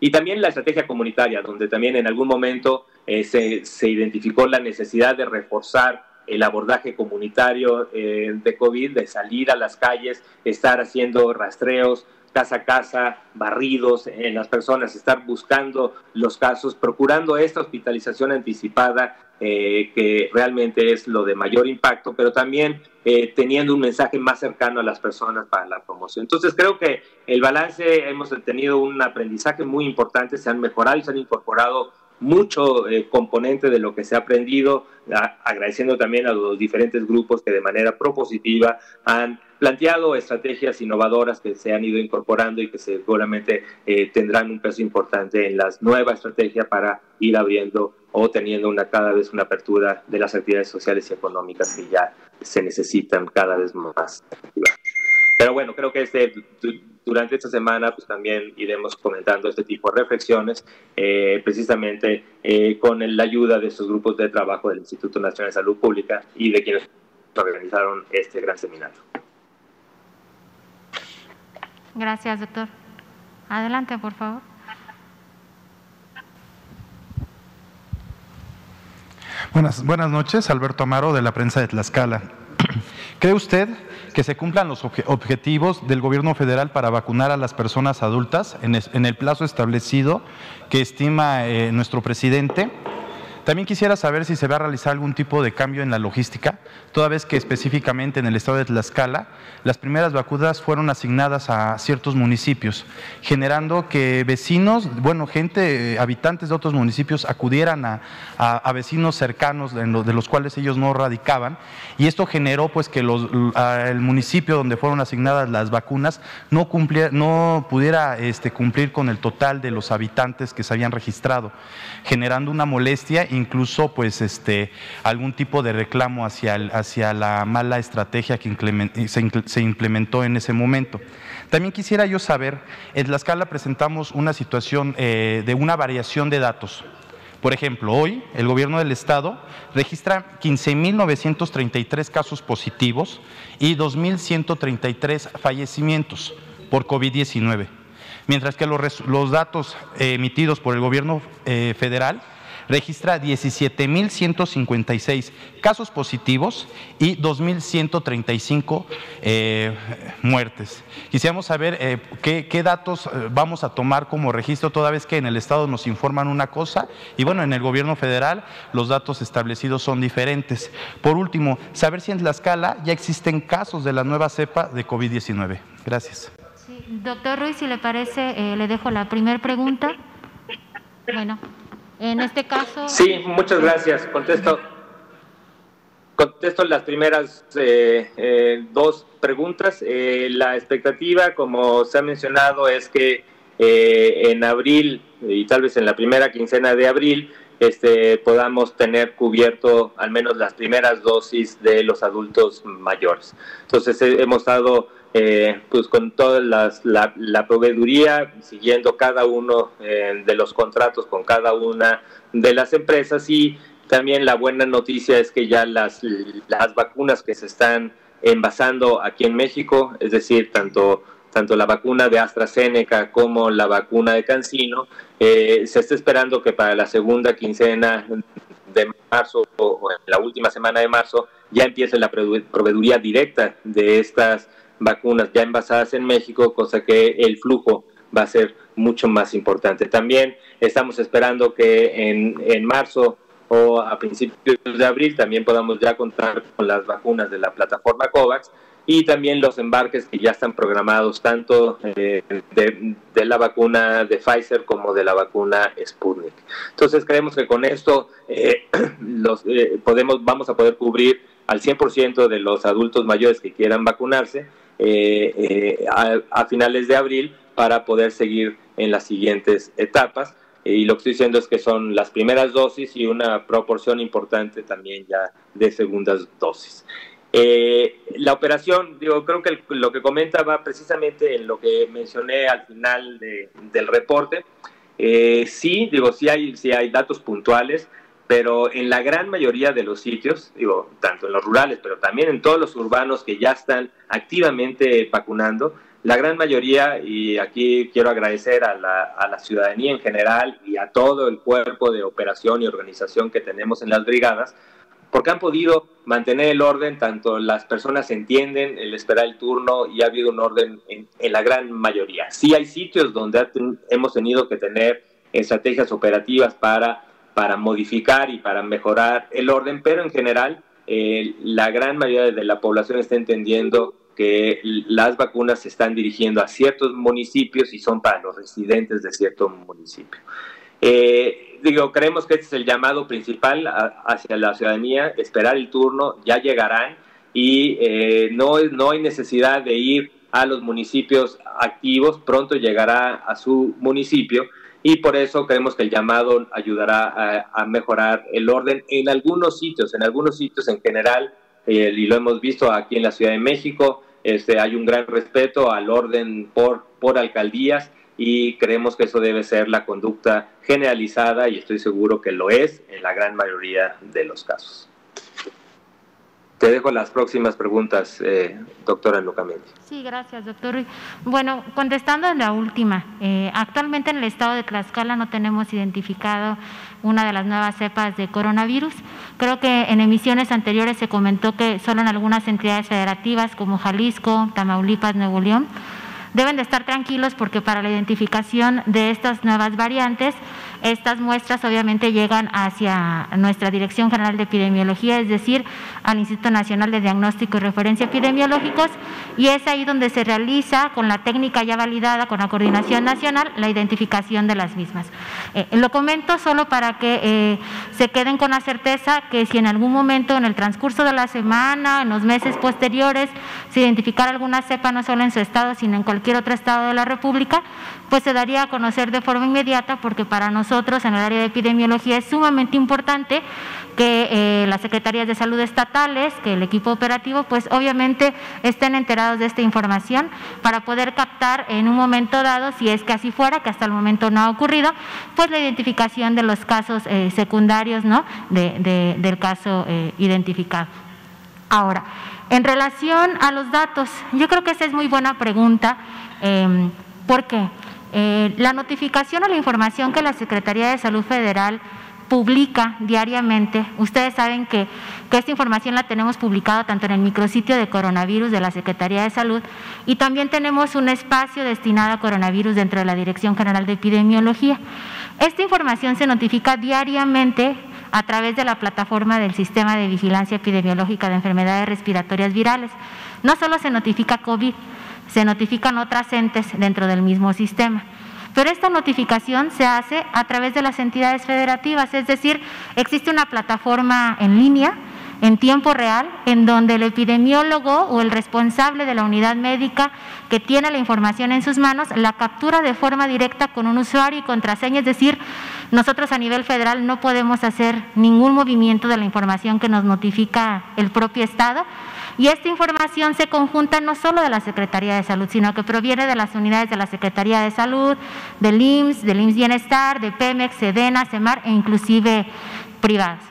[0.00, 4.60] Y también la estrategia comunitaria, donde también en algún momento eh, se, se, identificó la
[4.60, 10.80] necesidad de reforzar el abordaje comunitario eh, de COVID, de salir a las calles, estar
[10.80, 17.60] haciendo rastreos, casa a casa, barridos en las personas, estar buscando los casos, procurando esta
[17.60, 23.80] hospitalización anticipada, eh, que realmente es lo de mayor impacto, pero también eh, teniendo un
[23.80, 26.24] mensaje más cercano a las personas para la promoción.
[26.24, 31.02] Entonces creo que el balance, hemos tenido un aprendizaje muy importante, se han mejorado y
[31.02, 34.86] se han incorporado mucho eh, componente de lo que se ha aprendido,
[35.44, 41.54] agradeciendo también a los diferentes grupos que de manera propositiva han planteado estrategias innovadoras que
[41.54, 46.16] se han ido incorporando y que seguramente eh, tendrán un peso importante en las nuevas
[46.16, 51.10] estrategias para ir abriendo o teniendo una cada vez una apertura de las actividades sociales
[51.10, 54.24] y económicas que ya se necesitan cada vez más.
[55.36, 56.32] Pero bueno, creo que este,
[57.08, 60.62] durante esta semana pues también iremos comentando este tipo de reflexiones,
[60.94, 65.52] eh, precisamente eh, con la ayuda de estos grupos de trabajo del Instituto Nacional de
[65.54, 66.88] Salud Pública y de quienes
[67.34, 68.98] organizaron este gran seminario.
[71.94, 72.68] Gracias, doctor.
[73.48, 74.42] Adelante, por favor.
[79.54, 82.37] Buenas, buenas noches, Alberto Amaro de la prensa de Tlaxcala.
[83.18, 83.68] ¿Cree usted
[84.14, 89.06] que se cumplan los objetivos del gobierno federal para vacunar a las personas adultas en
[89.06, 90.22] el plazo establecido
[90.70, 92.70] que estima eh, nuestro presidente?
[93.48, 96.58] También quisiera saber si se va a realizar algún tipo de cambio en la logística,
[96.92, 99.28] toda vez que específicamente en el estado de Tlaxcala
[99.64, 102.84] las primeras vacunas fueron asignadas a ciertos municipios,
[103.22, 110.12] generando que vecinos, bueno, gente, eh, habitantes de otros municipios acudieran a, vecinos cercanos de,
[110.12, 111.56] los cuales ellos no radicaban,
[111.96, 117.66] y esto generó pues que el municipio donde fueron asignadas las vacunas no, cumpliera, no
[117.70, 121.50] pudiera este, cumplir con el total de los habitantes que se habían registrado,
[122.04, 124.70] generando una molestia incluso pues este,
[125.02, 131.00] algún tipo de reclamo hacia, hacia la mala estrategia que se, implementó en ese momento.
[131.50, 132.60] También quisiera yo saber,
[132.94, 136.84] en la escala presentamos una situación eh, de una variación de datos.
[137.40, 139.40] Por ejemplo, hoy el gobierno del estado
[139.74, 143.20] registra 15.933 casos positivos
[143.60, 146.34] y 2.133 fallecimientos
[146.68, 147.68] por COVID-19,
[148.26, 152.22] mientras que los, datos emitidos por el gobierno eh, federal
[152.68, 158.84] registra 17.156 casos positivos y 2.135
[159.22, 159.76] eh,
[160.22, 160.84] muertes.
[161.10, 165.26] Quisiéramos saber eh, qué, datos eh, vamos a tomar como registro toda vez que en
[165.26, 169.82] el Estado nos informan una cosa y bueno, en el gobierno federal los datos establecidos
[169.82, 170.70] son diferentes.
[171.00, 174.86] Por último, saber si en la escala ya existen casos de la nueva cepa de
[174.86, 175.58] COVID-19.
[175.84, 176.30] Gracias.
[176.88, 179.92] doctor Ruiz, si le parece, le dejo la primera pregunta.
[181.12, 181.38] Bueno.
[182.00, 182.88] En este caso.
[182.88, 184.06] Sí, muchas gracias.
[184.06, 184.60] Contesto,
[186.14, 189.82] contesto las primeras eh, eh, dos preguntas.
[189.86, 193.24] Eh, la expectativa, como se ha mencionado, es que
[193.58, 199.16] eh, en abril y tal vez en la primera quincena de abril este, podamos tener
[199.16, 203.34] cubierto al menos las primeras dosis de los adultos mayores.
[203.62, 210.52] Entonces hemos estado eh, pues con toda la, proveeduría, siguiendo cada uno eh, de los
[210.52, 213.28] contratos con cada una de las empresas.
[213.30, 216.02] Y también la buena noticia es que ya las,
[216.48, 217.92] las vacunas que se están
[218.22, 224.14] envasando aquí en México, es decir, tanto tanto la vacuna de AstraZeneca como la vacuna
[224.14, 224.88] de Cancino,
[225.20, 228.06] eh, se está esperando que para la segunda quincena
[228.72, 233.98] de marzo o en la última semana de marzo ya empiece la proveeduría directa de
[233.98, 237.84] estas vacunas ya envasadas en México, cosa que el flujo
[238.16, 239.86] va a ser mucho más importante.
[239.86, 245.96] También estamos esperando que en, en marzo o a principios de abril también podamos ya
[245.96, 248.50] contar con las vacunas de la plataforma COVAX
[248.90, 252.22] y también los embarques que ya están programados tanto eh,
[252.54, 256.32] de, la vacuna de Pfizer como de la vacuna Sputnik.
[256.70, 258.66] Entonces creemos que con esto eh,
[259.02, 263.84] los, eh, podemos, vamos a poder cubrir al 100% de los adultos mayores que quieran
[263.84, 264.46] vacunarse
[264.78, 270.98] a, a finales de abril para poder seguir en las siguientes etapas y lo que
[270.98, 275.70] estoy diciendo es que son las primeras dosis y una proporción importante también ya de
[275.70, 276.84] segundas dosis.
[277.32, 282.48] Eh, la operación, digo, creo que lo que comenta va precisamente en lo que mencioné
[282.48, 284.44] al final del reporte.
[284.98, 287.88] Eh, sí, digo, sí hay, sí hay datos puntuales,
[288.28, 292.28] pero en la gran mayoría de los sitios, digo, tanto en los rurales, pero también
[292.28, 298.10] en todos los urbanos que ya están activamente vacunando, la gran mayoría, y aquí quiero
[298.10, 302.62] agradecer a la, a la ciudadanía en general y a todo el cuerpo de operación
[302.62, 304.54] y organización que tenemos en las brigadas,
[305.10, 310.02] porque han podido mantener el orden, tanto las personas entienden el esperar el turno y
[310.02, 312.30] ha habido un orden en, la gran mayoría.
[312.30, 313.48] Sí hay sitios donde
[313.90, 317.07] hemos tenido que tener estrategias operativas para,
[317.38, 322.42] para modificar y para mejorar el orden, pero en general eh, la gran mayoría de
[322.42, 328.00] la población está entendiendo que las vacunas se están dirigiendo a ciertos municipios y son
[328.02, 330.20] para los residentes de cierto municipio.
[330.80, 333.72] Eh, digo, creemos que este es el llamado principal
[334.04, 336.96] hacia la ciudadanía, esperar el turno, ya llegarán
[337.32, 343.36] y eh, no, no hay necesidad de ir a los municipios activos, pronto llegará a
[343.36, 344.48] su municipio
[344.82, 349.94] y por eso creemos que el llamado ayudará a, mejorar el orden en algunos sitios,
[349.94, 351.34] en algunos sitios en general,
[351.66, 355.06] eh, y lo hemos visto aquí en la Ciudad de México, este, hay un gran
[355.06, 361.48] respeto al orden por, por alcaldías y creemos que eso debe ser la conducta generalizada
[361.48, 364.87] y estoy seguro que lo es en la gran mayoría de los casos.
[366.58, 369.68] Te dejo las próximas preguntas, eh, doctora Lucamente.
[369.88, 370.84] Sí, gracias, doctor.
[371.24, 376.58] Bueno, contestando a la última, eh, actualmente en el estado de Tlaxcala no tenemos identificado
[377.04, 378.92] una de las nuevas cepas de coronavirus.
[379.36, 384.50] Creo que en emisiones anteriores se comentó que solo en algunas entidades federativas como Jalisco,
[384.56, 385.68] Tamaulipas, Nuevo León,
[386.34, 390.34] Deben de estar tranquilos porque para la identificación de estas nuevas variantes,
[390.82, 395.64] estas muestras obviamente llegan hacia nuestra Dirección General de Epidemiología, es decir,
[396.02, 398.90] al Instituto Nacional de Diagnóstico y Referencia Epidemiológicos,
[399.36, 403.52] y es ahí donde se realiza con la técnica ya validada con la Coordinación Nacional
[403.56, 405.06] la identificación de las mismas.
[405.54, 407.58] Eh, lo comento solo para que eh,
[407.92, 411.26] se queden con la certeza que si en algún momento en el transcurso de la
[411.26, 413.30] semana, en los meses posteriores,
[413.70, 416.94] se identificara alguna cepa no solo en su estado, sino en cualquier otro estado de
[416.94, 417.62] la República,
[418.08, 421.46] pues se daría a conocer de forma inmediata porque para nosotros en el área de
[421.46, 423.42] epidemiología es sumamente importante
[423.96, 429.40] que eh, las secretarías de salud estatales, que el equipo operativo, pues obviamente estén enterados
[429.40, 430.28] de esta información
[430.62, 433.90] para poder captar en un momento dado, si es que así fuera, que hasta el
[433.90, 434.92] momento no ha ocurrido,
[435.34, 438.24] pues la identificación de los casos eh, secundarios ¿no?
[438.50, 440.86] De, del caso eh, identificado.
[441.68, 442.04] Ahora,
[442.50, 445.98] en relación a los datos, yo creo que esa es muy buena pregunta.
[446.40, 446.88] Eh,
[447.26, 447.68] ¿Por qué?
[448.12, 451.80] Eh, la notificación o la información que la Secretaría de Salud Federal
[452.28, 454.86] publica diariamente, ustedes saben que,
[455.30, 459.22] que, esta información la tenemos publicada tanto en el micrositio de coronavirus de la Secretaría
[459.22, 459.62] de Salud
[460.04, 464.78] y también tenemos un espacio destinado a coronavirus dentro de la Dirección General de Epidemiología.
[465.40, 467.76] Esta información se notifica diariamente
[468.10, 472.90] a través de la plataforma del Sistema de Vigilancia Epidemiológica de Enfermedades Respiratorias Virales.
[473.42, 474.74] No solo se notifica COVID,
[475.28, 478.04] se notifican otras entes dentro del mismo sistema.
[478.54, 482.60] Pero esta notificación se hace a través de las entidades federativas, es decir,
[482.96, 484.94] existe una plataforma en línea
[485.40, 490.10] en tiempo real, en donde el epidemiólogo o el responsable de la unidad médica
[490.48, 494.40] que tiene la información en sus manos la captura de forma directa con un usuario
[494.40, 495.38] y contraseña, es decir,
[495.90, 500.84] nosotros a nivel federal no podemos hacer ningún movimiento de la información que nos notifica
[500.96, 501.84] el propio Estado.
[502.38, 506.24] Y esta información se conjunta no solo de la Secretaría de Salud, sino que proviene
[506.24, 508.16] de las unidades de la Secretaría de Salud,
[508.60, 512.46] del IMSS, del IMSS Bienestar, de Pemex, Sedena, CEMAR e inclusive
[513.00, 513.42] privadas.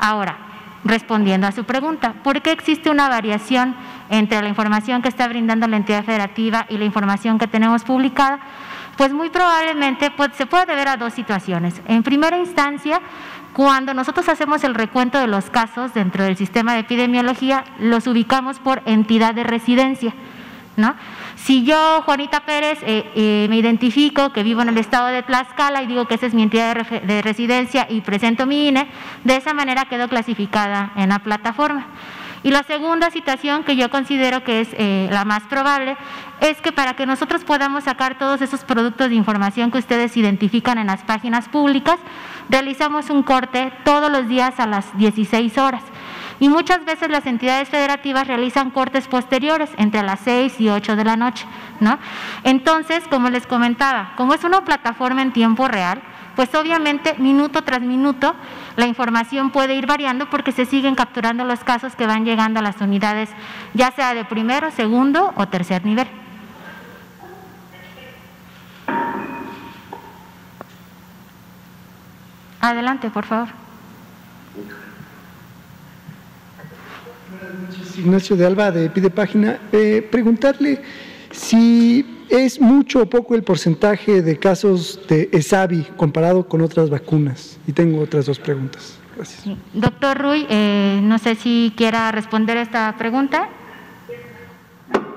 [0.00, 0.36] Ahora,
[0.84, 3.76] respondiendo a su pregunta, ¿por qué existe una variación
[4.10, 8.40] entre la información que está brindando la entidad federativa y la información que tenemos publicada?
[8.96, 11.80] Pues muy probablemente se puede deber a dos situaciones.
[11.86, 13.00] En primera instancia,
[13.52, 18.58] cuando nosotros hacemos el recuento de los casos dentro del sistema de epidemiología, los ubicamos
[18.58, 20.14] por entidad de residencia.
[21.36, 25.82] Si yo, Juanita Pérez, eh, eh, me identifico que vivo en el estado de Tlaxcala
[25.82, 28.88] y digo que esa es mi entidad de, residencia y presento mi INE,
[29.24, 31.86] de esa manera quedo clasificada en la plataforma.
[32.44, 35.96] Y la segunda situación que yo considero que es eh, la más probable
[36.40, 40.78] es que para que nosotros podamos sacar todos esos productos de información que ustedes identifican
[40.78, 41.98] en las páginas públicas,
[42.48, 45.82] realizamos un corte todos los días a las 16 horas.
[46.40, 51.04] Y muchas veces las entidades federativas realizan cortes posteriores entre las 6 y 8 de
[51.04, 51.46] la noche.
[51.78, 51.98] ¿no?
[52.42, 56.02] Entonces, como les comentaba, como es una plataforma en tiempo real,
[56.34, 58.34] pues obviamente minuto tras minuto
[58.76, 62.62] la información puede ir variando porque se siguen capturando los casos que van llegando a
[62.62, 63.28] las unidades,
[63.74, 66.08] ya sea de primero, segundo o tercer nivel.
[72.62, 73.48] Adelante, por favor.
[77.98, 79.58] Ignacio de Alba de Pide Página.
[79.72, 80.80] Eh, preguntarle
[81.32, 87.58] si es mucho o poco el porcentaje de casos de ESAVI comparado con otras vacunas.
[87.66, 88.96] Y tengo otras dos preguntas.
[89.16, 89.56] Gracias.
[89.74, 93.48] Doctor Ruy, eh, no sé si quiera responder esta pregunta.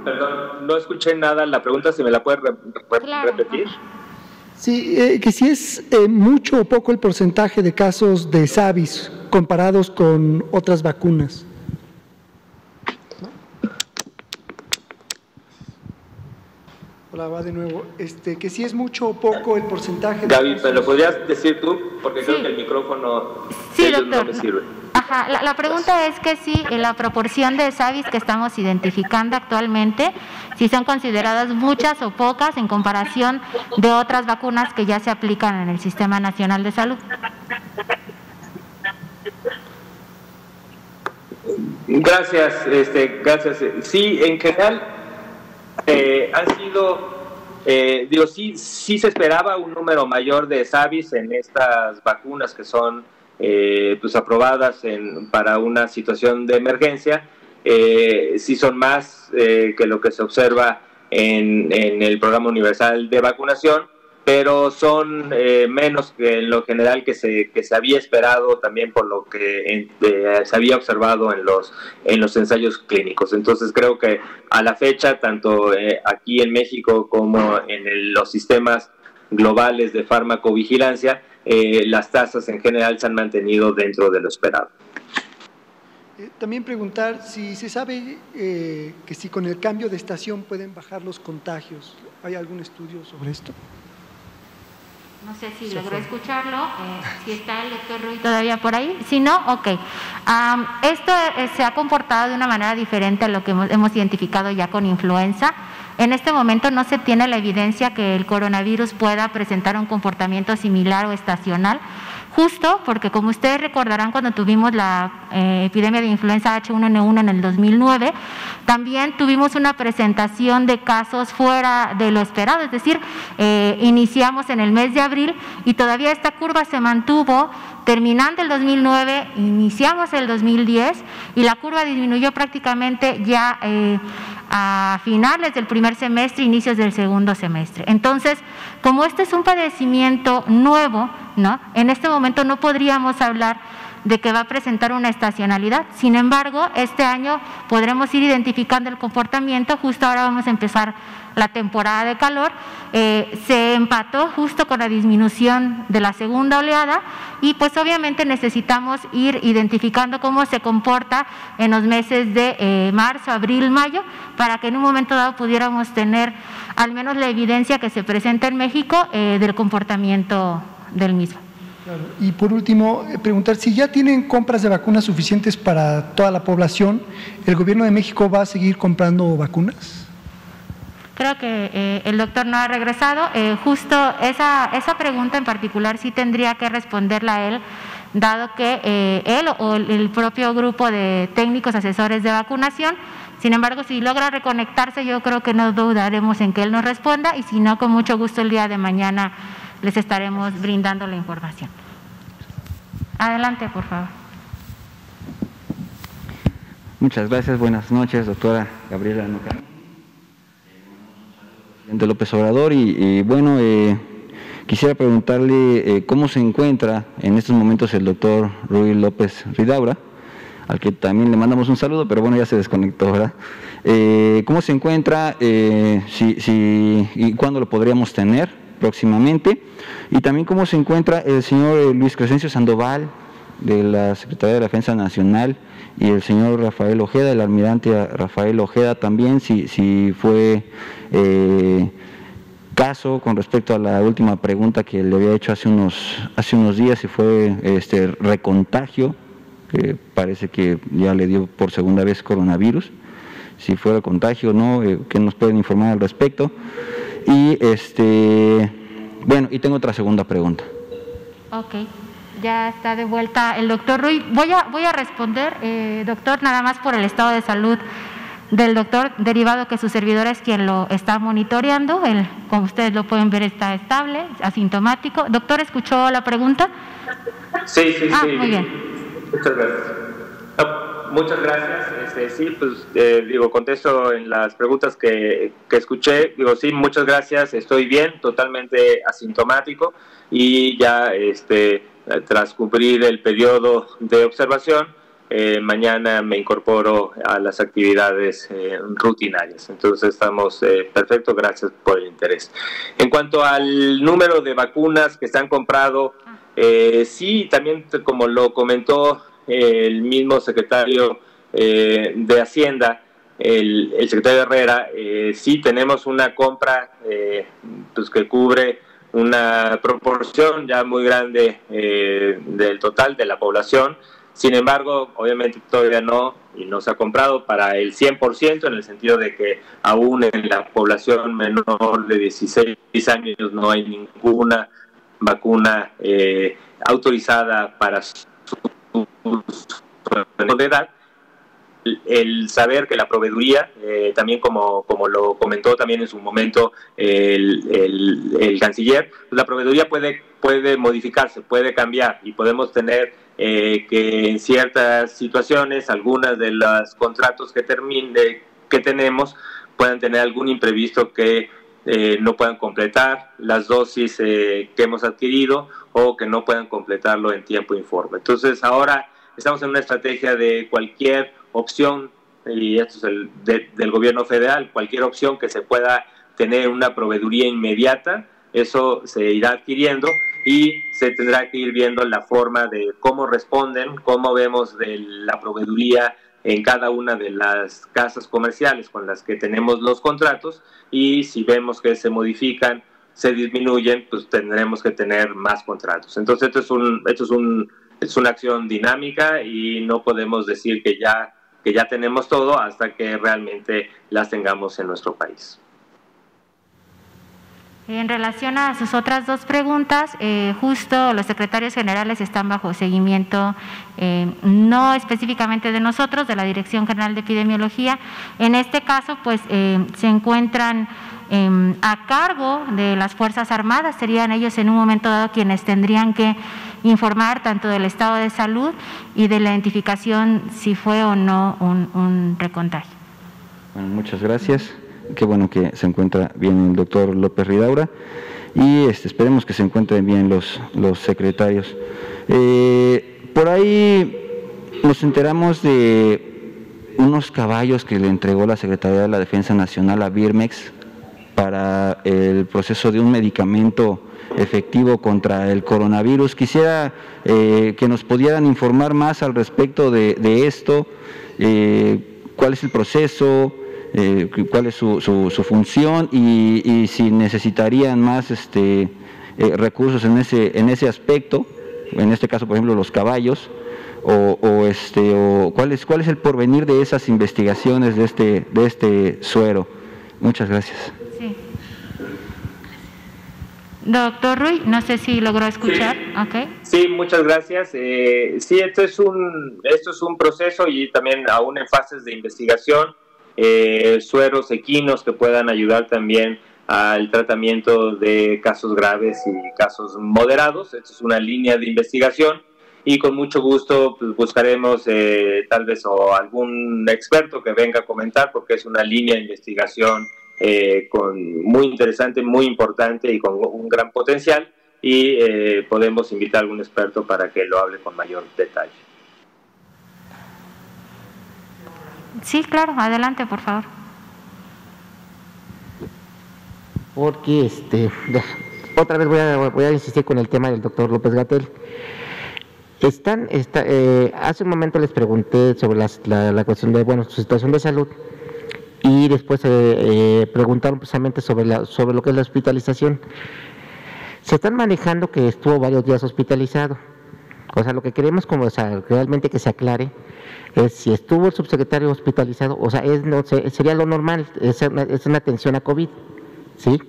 [0.04, 1.46] Perdón, no escuché nada.
[1.46, 2.42] La pregunta, si me la puede
[3.24, 3.68] repetir.
[4.58, 9.90] Sí, eh, que si es mucho o poco el porcentaje de casos de SAVIS comparados
[9.90, 11.46] con otras vacunas.
[17.12, 17.86] Hola, va de nuevo.
[17.98, 20.28] Este, que si es mucho o poco el porcentaje.
[20.28, 21.80] Gaby, ¿me lo podrías decir tú?
[22.04, 24.08] Porque creo que el micrófono sí, doctor.
[24.08, 24.85] no me sirve.
[25.08, 30.12] Ajá, la, pregunta es que si la proporción de SAVIS que estamos identificando actualmente,
[30.58, 33.40] si son consideradas muchas o pocas en comparación
[33.78, 36.98] de otras vacunas que ya se aplican en el Sistema Nacional de Salud.
[41.88, 43.64] Gracias, este, gracias.
[43.84, 44.82] Sí, en general
[45.86, 47.28] eh, han sido,
[47.64, 52.64] eh, digo, sí, sí se esperaba un número mayor de SAVIS en estas vacunas que
[52.64, 53.06] son
[53.40, 57.30] eh, pues aprobadas en, para una situación de emergencia.
[57.64, 63.22] Eh, sí son más que lo que se observa en, en el programa universal de
[63.22, 63.88] vacunación
[64.26, 68.92] pero son eh, menos que en lo general que se, que se había esperado también
[68.92, 71.72] por lo que eh, se había observado en los,
[72.04, 73.34] en los ensayos clínicos.
[73.34, 74.20] Entonces creo que
[74.50, 78.92] a la fecha, tanto eh, aquí en México como en los sistemas
[79.30, 84.70] globales de farmacovigilancia, las tasas en general se han mantenido dentro de lo esperado.
[86.40, 91.20] También preguntar si se sabe que si con el cambio de estación pueden bajar los
[91.20, 91.96] contagios.
[92.24, 93.54] ¿Hay algún estudio sobre esto?
[95.26, 98.96] No sé si logró escucharlo, eh, si está el doctor Ruiz todavía por ahí.
[99.08, 99.68] Si no, ok.
[100.84, 104.70] esto eh, se ha comportado de una manera diferente a lo que hemos, identificado ya
[104.70, 105.52] con influenza.
[105.98, 110.56] En este momento no se tiene la evidencia que el coronavirus pueda presentar un comportamiento
[110.58, 111.80] similar o estacional.
[112.36, 117.42] Justo porque como ustedes recordarán cuando tuvimos la eh, epidemia de influenza H1N1 en el
[117.42, 118.14] 2009,
[118.66, 123.00] también tuvimos una presentación de casos fuera de lo esperado, es decir,
[123.38, 125.34] eh, iniciamos en el mes de abril
[125.64, 127.52] y todavía esta curva se mantuvo
[127.86, 133.98] terminando el 2009, iniciamos el 2010 y la curva disminuyó prácticamente ya eh,
[134.50, 137.86] a finales del primer semestre, inicios del segundo semestre.
[137.88, 138.38] Entonces,
[138.82, 141.60] como este es un padecimiento nuevo, ¿no?
[141.74, 143.60] En este momento no podríamos hablar
[144.06, 145.86] de que va a presentar una estacionalidad.
[145.96, 149.78] Sin embargo, este año podremos ir identificando el comportamiento.
[149.78, 150.94] Justo ahora vamos a empezar
[151.36, 152.52] la temporada de calor.
[152.94, 157.02] Eh, se empató justo con la disminución de la segunda oleada
[157.42, 161.28] y pues obviamente necesitamos ir identificando cómo se comporta
[161.58, 164.02] en los meses de eh, marzo, abril, mayo,
[164.38, 166.34] para que en un momento dado pudiéramos tener
[166.76, 170.62] al menos la evidencia que se presenta en México eh, del comportamiento
[170.94, 171.40] del mismo.
[172.20, 176.44] Y por último, eh, preguntar si ya tienen compras de vacunas suficientes para toda la
[176.44, 177.02] población,
[177.46, 180.05] ¿el gobierno de México va a seguir comprando vacunas?
[181.16, 183.30] Creo que eh, el doctor no ha regresado.
[183.34, 187.62] Eh, justo esa, esa pregunta en particular sí tendría que responderla él,
[188.14, 192.96] dado que él o el propio grupo de técnicos asesores de vacunación
[193.46, 197.38] sin embargo, si logra reconectarse, yo creo que no dudaremos en que él nos responda
[197.38, 199.34] y si no, con mucho gusto el día de mañana
[199.82, 201.70] les estaremos brindando la información.
[203.20, 204.08] Adelante, por favor.
[207.00, 207.60] Muchas gracias.
[207.60, 209.75] Buenas noches, doctora Gabriela Nucán.
[211.86, 212.74] Presidente López Obrador.
[212.74, 213.96] Y, bueno, eh,
[214.66, 219.96] quisiera preguntarle eh, cómo se encuentra en estos momentos el doctor Ruy López Ridaura
[220.68, 223.34] al que también le mandamos un saludo, pero bueno, ya se desconectó, ¿verdad?
[223.84, 229.62] Eh, ¿Cómo se encuentra eh, si, y cuándo lo podríamos tener próximamente?
[230.10, 233.12] Y también cómo se encuentra el señor Luis Crescencio Sandoval,
[233.62, 235.56] de la Secretaría de Defensa Nacional,
[235.98, 240.64] y el señor Rafael Ojeda, el almirante Rafael Ojeda también, si, si fue
[242.76, 246.76] caso con respecto a la última pregunta que le había hecho hace unos, hace unos
[246.76, 249.16] días, si fue este recontagio
[249.70, 252.92] que parece que ya le dio por segunda vez coronavirus,
[253.58, 256.52] si fuera contagio o no, eh, que nos pueden informar al respecto.
[257.28, 258.72] Y este,
[259.26, 260.64] bueno, y tengo otra segunda pregunta.
[261.52, 261.76] Ok,
[262.46, 264.24] ya está de vuelta el doctor Ruiz.
[264.30, 267.80] Voy a, voy a responder, eh, doctor, nada más por el estado de salud
[268.52, 272.06] del doctor, derivado que su servidor es quien lo está monitoreando.
[272.06, 275.26] Él, como ustedes lo pueden ver, está estable, asintomático.
[275.28, 276.70] Doctor, ¿escuchó la pregunta?
[277.66, 278.34] Sí, sí, ah, sí.
[278.34, 278.68] Muy bien.
[279.32, 281.12] Muchas gracias.
[281.12, 281.92] muchas gracias.
[282.06, 286.36] Este, sí, pues eh, digo, contesto en las preguntas que, que, escuché.
[286.38, 287.56] Digo, sí, muchas gracias.
[287.56, 289.96] Estoy bien, totalmente asintomático
[290.30, 291.95] y ya este,
[292.28, 294.88] tras cumplir el periodo de observación,
[295.30, 299.70] eh, mañana me incorporo a las actividades eh, rutinarias.
[299.70, 302.52] Entonces estamos eh, perfectos, gracias por el interés.
[302.98, 306.14] En cuanto al número de vacunas que se han comprado,
[306.56, 311.20] eh, sí, también como lo comentó el mismo secretario
[311.54, 313.02] eh, de Hacienda,
[313.40, 317.46] el, secretario Herrera, eh, sí tenemos una compra eh,
[317.94, 318.80] pues que cubre
[319.16, 323.98] una proporción ya muy grande del total de la población.
[324.34, 328.84] Sin embargo, obviamente todavía no, y no se ha comprado para el 100%, en el
[328.84, 334.68] sentido de que aún en la población menor de 16 años no hay ninguna
[335.22, 338.28] vacuna eh, autorizada para su,
[340.60, 340.90] edad,
[342.06, 346.74] el saber que la proveeduría, eh, también como, como lo comentó también en su momento
[346.98, 354.30] el, el, canciller, la proveeduría puede, puede modificarse, puede cambiar y podemos tener eh, que
[354.30, 359.36] en ciertas situaciones, algunas de los contratos que, termine, que tenemos
[359.76, 361.50] puedan tener algún imprevisto que
[361.86, 367.32] eh, no puedan completar las dosis eh, que hemos adquirido o que no puedan completarlo
[367.34, 368.18] en tiempo informe.
[368.18, 372.12] Entonces ahora estamos en una estrategia de cualquier opción,
[372.46, 373.30] y esto es el
[373.76, 379.52] del gobierno federal, cualquier opción que se pueda tener una proveeduría inmediata, eso se irá
[379.52, 380.08] adquiriendo
[380.46, 385.40] y se tendrá que ir viendo la forma de cómo responden, cómo vemos de la
[385.40, 391.24] proveeduría en cada una de las casas comerciales con las que tenemos los contratos y
[391.24, 392.84] si vemos que se modifican,
[393.14, 396.16] se disminuyen, pues tendremos que tener más contratos.
[396.18, 400.84] Entonces esto es un esto es un es una acción dinámica y no podemos decir
[400.84, 401.34] que ya
[401.66, 405.60] que ya tenemos todo hasta que realmente las tengamos en nuestro país.
[407.88, 413.56] En relación a sus otras dos preguntas, eh, justo los secretarios generales están bajo seguimiento,
[413.98, 417.98] eh, no específicamente de nosotros, de la Dirección General de Epidemiología.
[418.38, 420.88] En este caso, pues eh, se encuentran
[421.32, 426.14] em, a cargo de las Fuerzas Armadas, serían ellos en un momento dado quienes tendrían
[426.14, 426.36] que
[426.84, 428.72] informar tanto del estado de salud
[429.16, 432.92] y de la identificación si fue o no un, recontagio.
[433.74, 434.74] Bueno, muchas gracias
[435.16, 437.90] qué bueno que se encuentra bien el doctor López Ridaura
[438.56, 441.76] y este, esperemos que se encuentren bien los, los secretarios.
[442.28, 444.18] Eh, por ahí
[444.84, 446.32] nos enteramos de
[446.98, 450.72] unos caballos que le entregó la Secretaría de la Defensa Nacional a Birmex
[451.36, 454.02] para el proceso de un medicamento
[454.38, 456.36] efectivo contra el coronavirus.
[456.36, 460.88] Quisiera eh, que nos pudieran informar más al respecto de, esto,
[461.40, 462.00] eh,
[462.36, 463.54] cuál es el proceso,
[463.94, 468.90] eh, cuál es su, su, función y, si necesitarían más este,
[469.38, 471.46] eh, recursos en ese, en ese aspecto
[471.92, 473.50] en este caso, por ejemplo, los caballos,
[474.08, 478.66] o, este, o cuál es cuál es el porvenir de esas investigaciones de este de
[478.66, 479.68] este suero.
[480.20, 481.05] Muchas gracias.
[483.86, 485.96] Doctor Ruy, no sé si logró escuchar.
[486.64, 487.70] Sí, sí muchas gracias.
[487.74, 492.14] Eh, sí, esto es un esto es un proceso y también aún en fases de
[492.14, 492.96] investigación.
[493.38, 500.74] Eh, sueros equinos que puedan ayudar también al tratamiento de casos graves y casos moderados.
[500.74, 502.42] Esto es una línea de investigación
[502.86, 507.86] y con mucho gusto pues, buscaremos eh, tal vez o algún experto que venga a
[507.86, 510.08] comentar porque es una línea de investigación
[510.40, 516.40] eh, con, muy interesante, muy importante y con un gran potencial y eh, podemos invitar
[516.40, 518.72] a algún experto para que lo hable con mayor detalle.
[522.22, 523.64] Sí, claro, adelante, por favor.
[526.94, 527.90] Porque este,
[528.78, 531.48] otra vez voy a, voy a insistir con el tema del doctor López Gatel.
[532.82, 537.60] Están, eh, hace un momento les pregunté sobre la, cuestión de, bueno, su situación de
[537.60, 537.88] salud
[538.84, 543.00] y después eh, eh, preguntaron precisamente sobre, la, sobre lo que es la hospitalización.
[544.22, 546.78] Se están manejando que estuvo varios días hospitalizado.
[547.56, 548.48] O sea, lo que queremos como,
[548.90, 549.92] realmente que se aclare
[550.56, 554.84] es si estuvo el subsecretario hospitalizado, o sea, es, no, sería lo normal, es una,
[554.84, 555.88] es una atención a COVID,
[556.58, 556.82] ¿sí?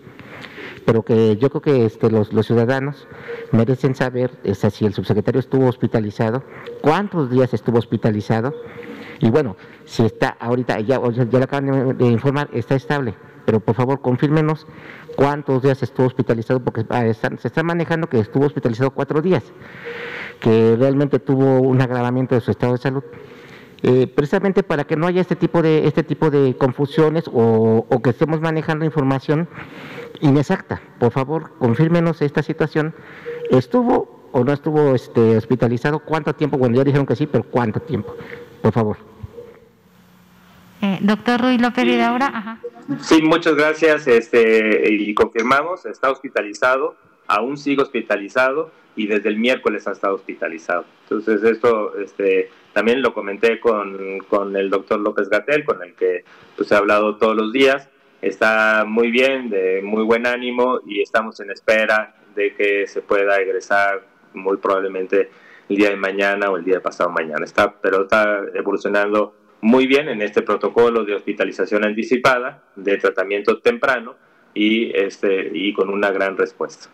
[0.87, 3.09] pero que yo creo que este, los, ciudadanos
[3.51, 4.31] merecen saber
[4.71, 6.45] si el subsecretario estuvo hospitalizado,
[6.81, 8.55] cuántos días estuvo hospitalizado,
[9.21, 13.15] y bueno, si está ahorita, ya, ya lo acaban de, informar, está estable,
[13.45, 14.67] pero por favor confírmenos
[15.17, 19.45] cuántos días estuvo hospitalizado, porque ah, se está manejando que estuvo hospitalizado cuatro días,
[20.41, 23.05] que realmente tuvo un agravamiento de su estado de salud.
[23.83, 28.11] Eh, precisamente para que no haya este tipo de este tipo de confusiones o, que
[28.11, 29.49] estemos manejando información
[30.21, 30.81] inexacta.
[30.99, 32.95] Por favor, confírmenos esta situación.
[33.51, 36.01] ¿Estuvo o no estuvo este, hospitalizado?
[36.01, 36.57] ¿Cuánto tiempo?
[36.57, 38.15] Bueno, ya dijeron que sí, pero ¿cuánto tiempo?
[38.67, 38.97] Por favor.
[40.83, 42.01] Eh, doctor Ruiz López sí.
[42.01, 42.59] Ajá.
[43.01, 44.09] Sí, muchas gracias.
[44.09, 46.97] Este, y confirmamos, está hospitalizado,
[47.29, 50.85] aún sigue hospitalizado y desde el miércoles ha estado hospitalizado.
[51.05, 56.25] Entonces, esto este, también lo comenté con, con el doctor López Gatel, con el que
[56.57, 57.89] pues, he hablado todos los días
[58.21, 63.37] está muy bien, de muy buen ánimo y estamos en espera de que se pueda
[63.37, 64.03] egresar
[64.35, 65.31] muy probablemente
[65.69, 67.45] el día de mañana o el día de pasado mañana.
[67.45, 74.15] Está, pero está evolucionando muy bien en este protocolo de hospitalización anticipada, de tratamiento temprano
[74.55, 76.89] y, este, y con una gran respuesta.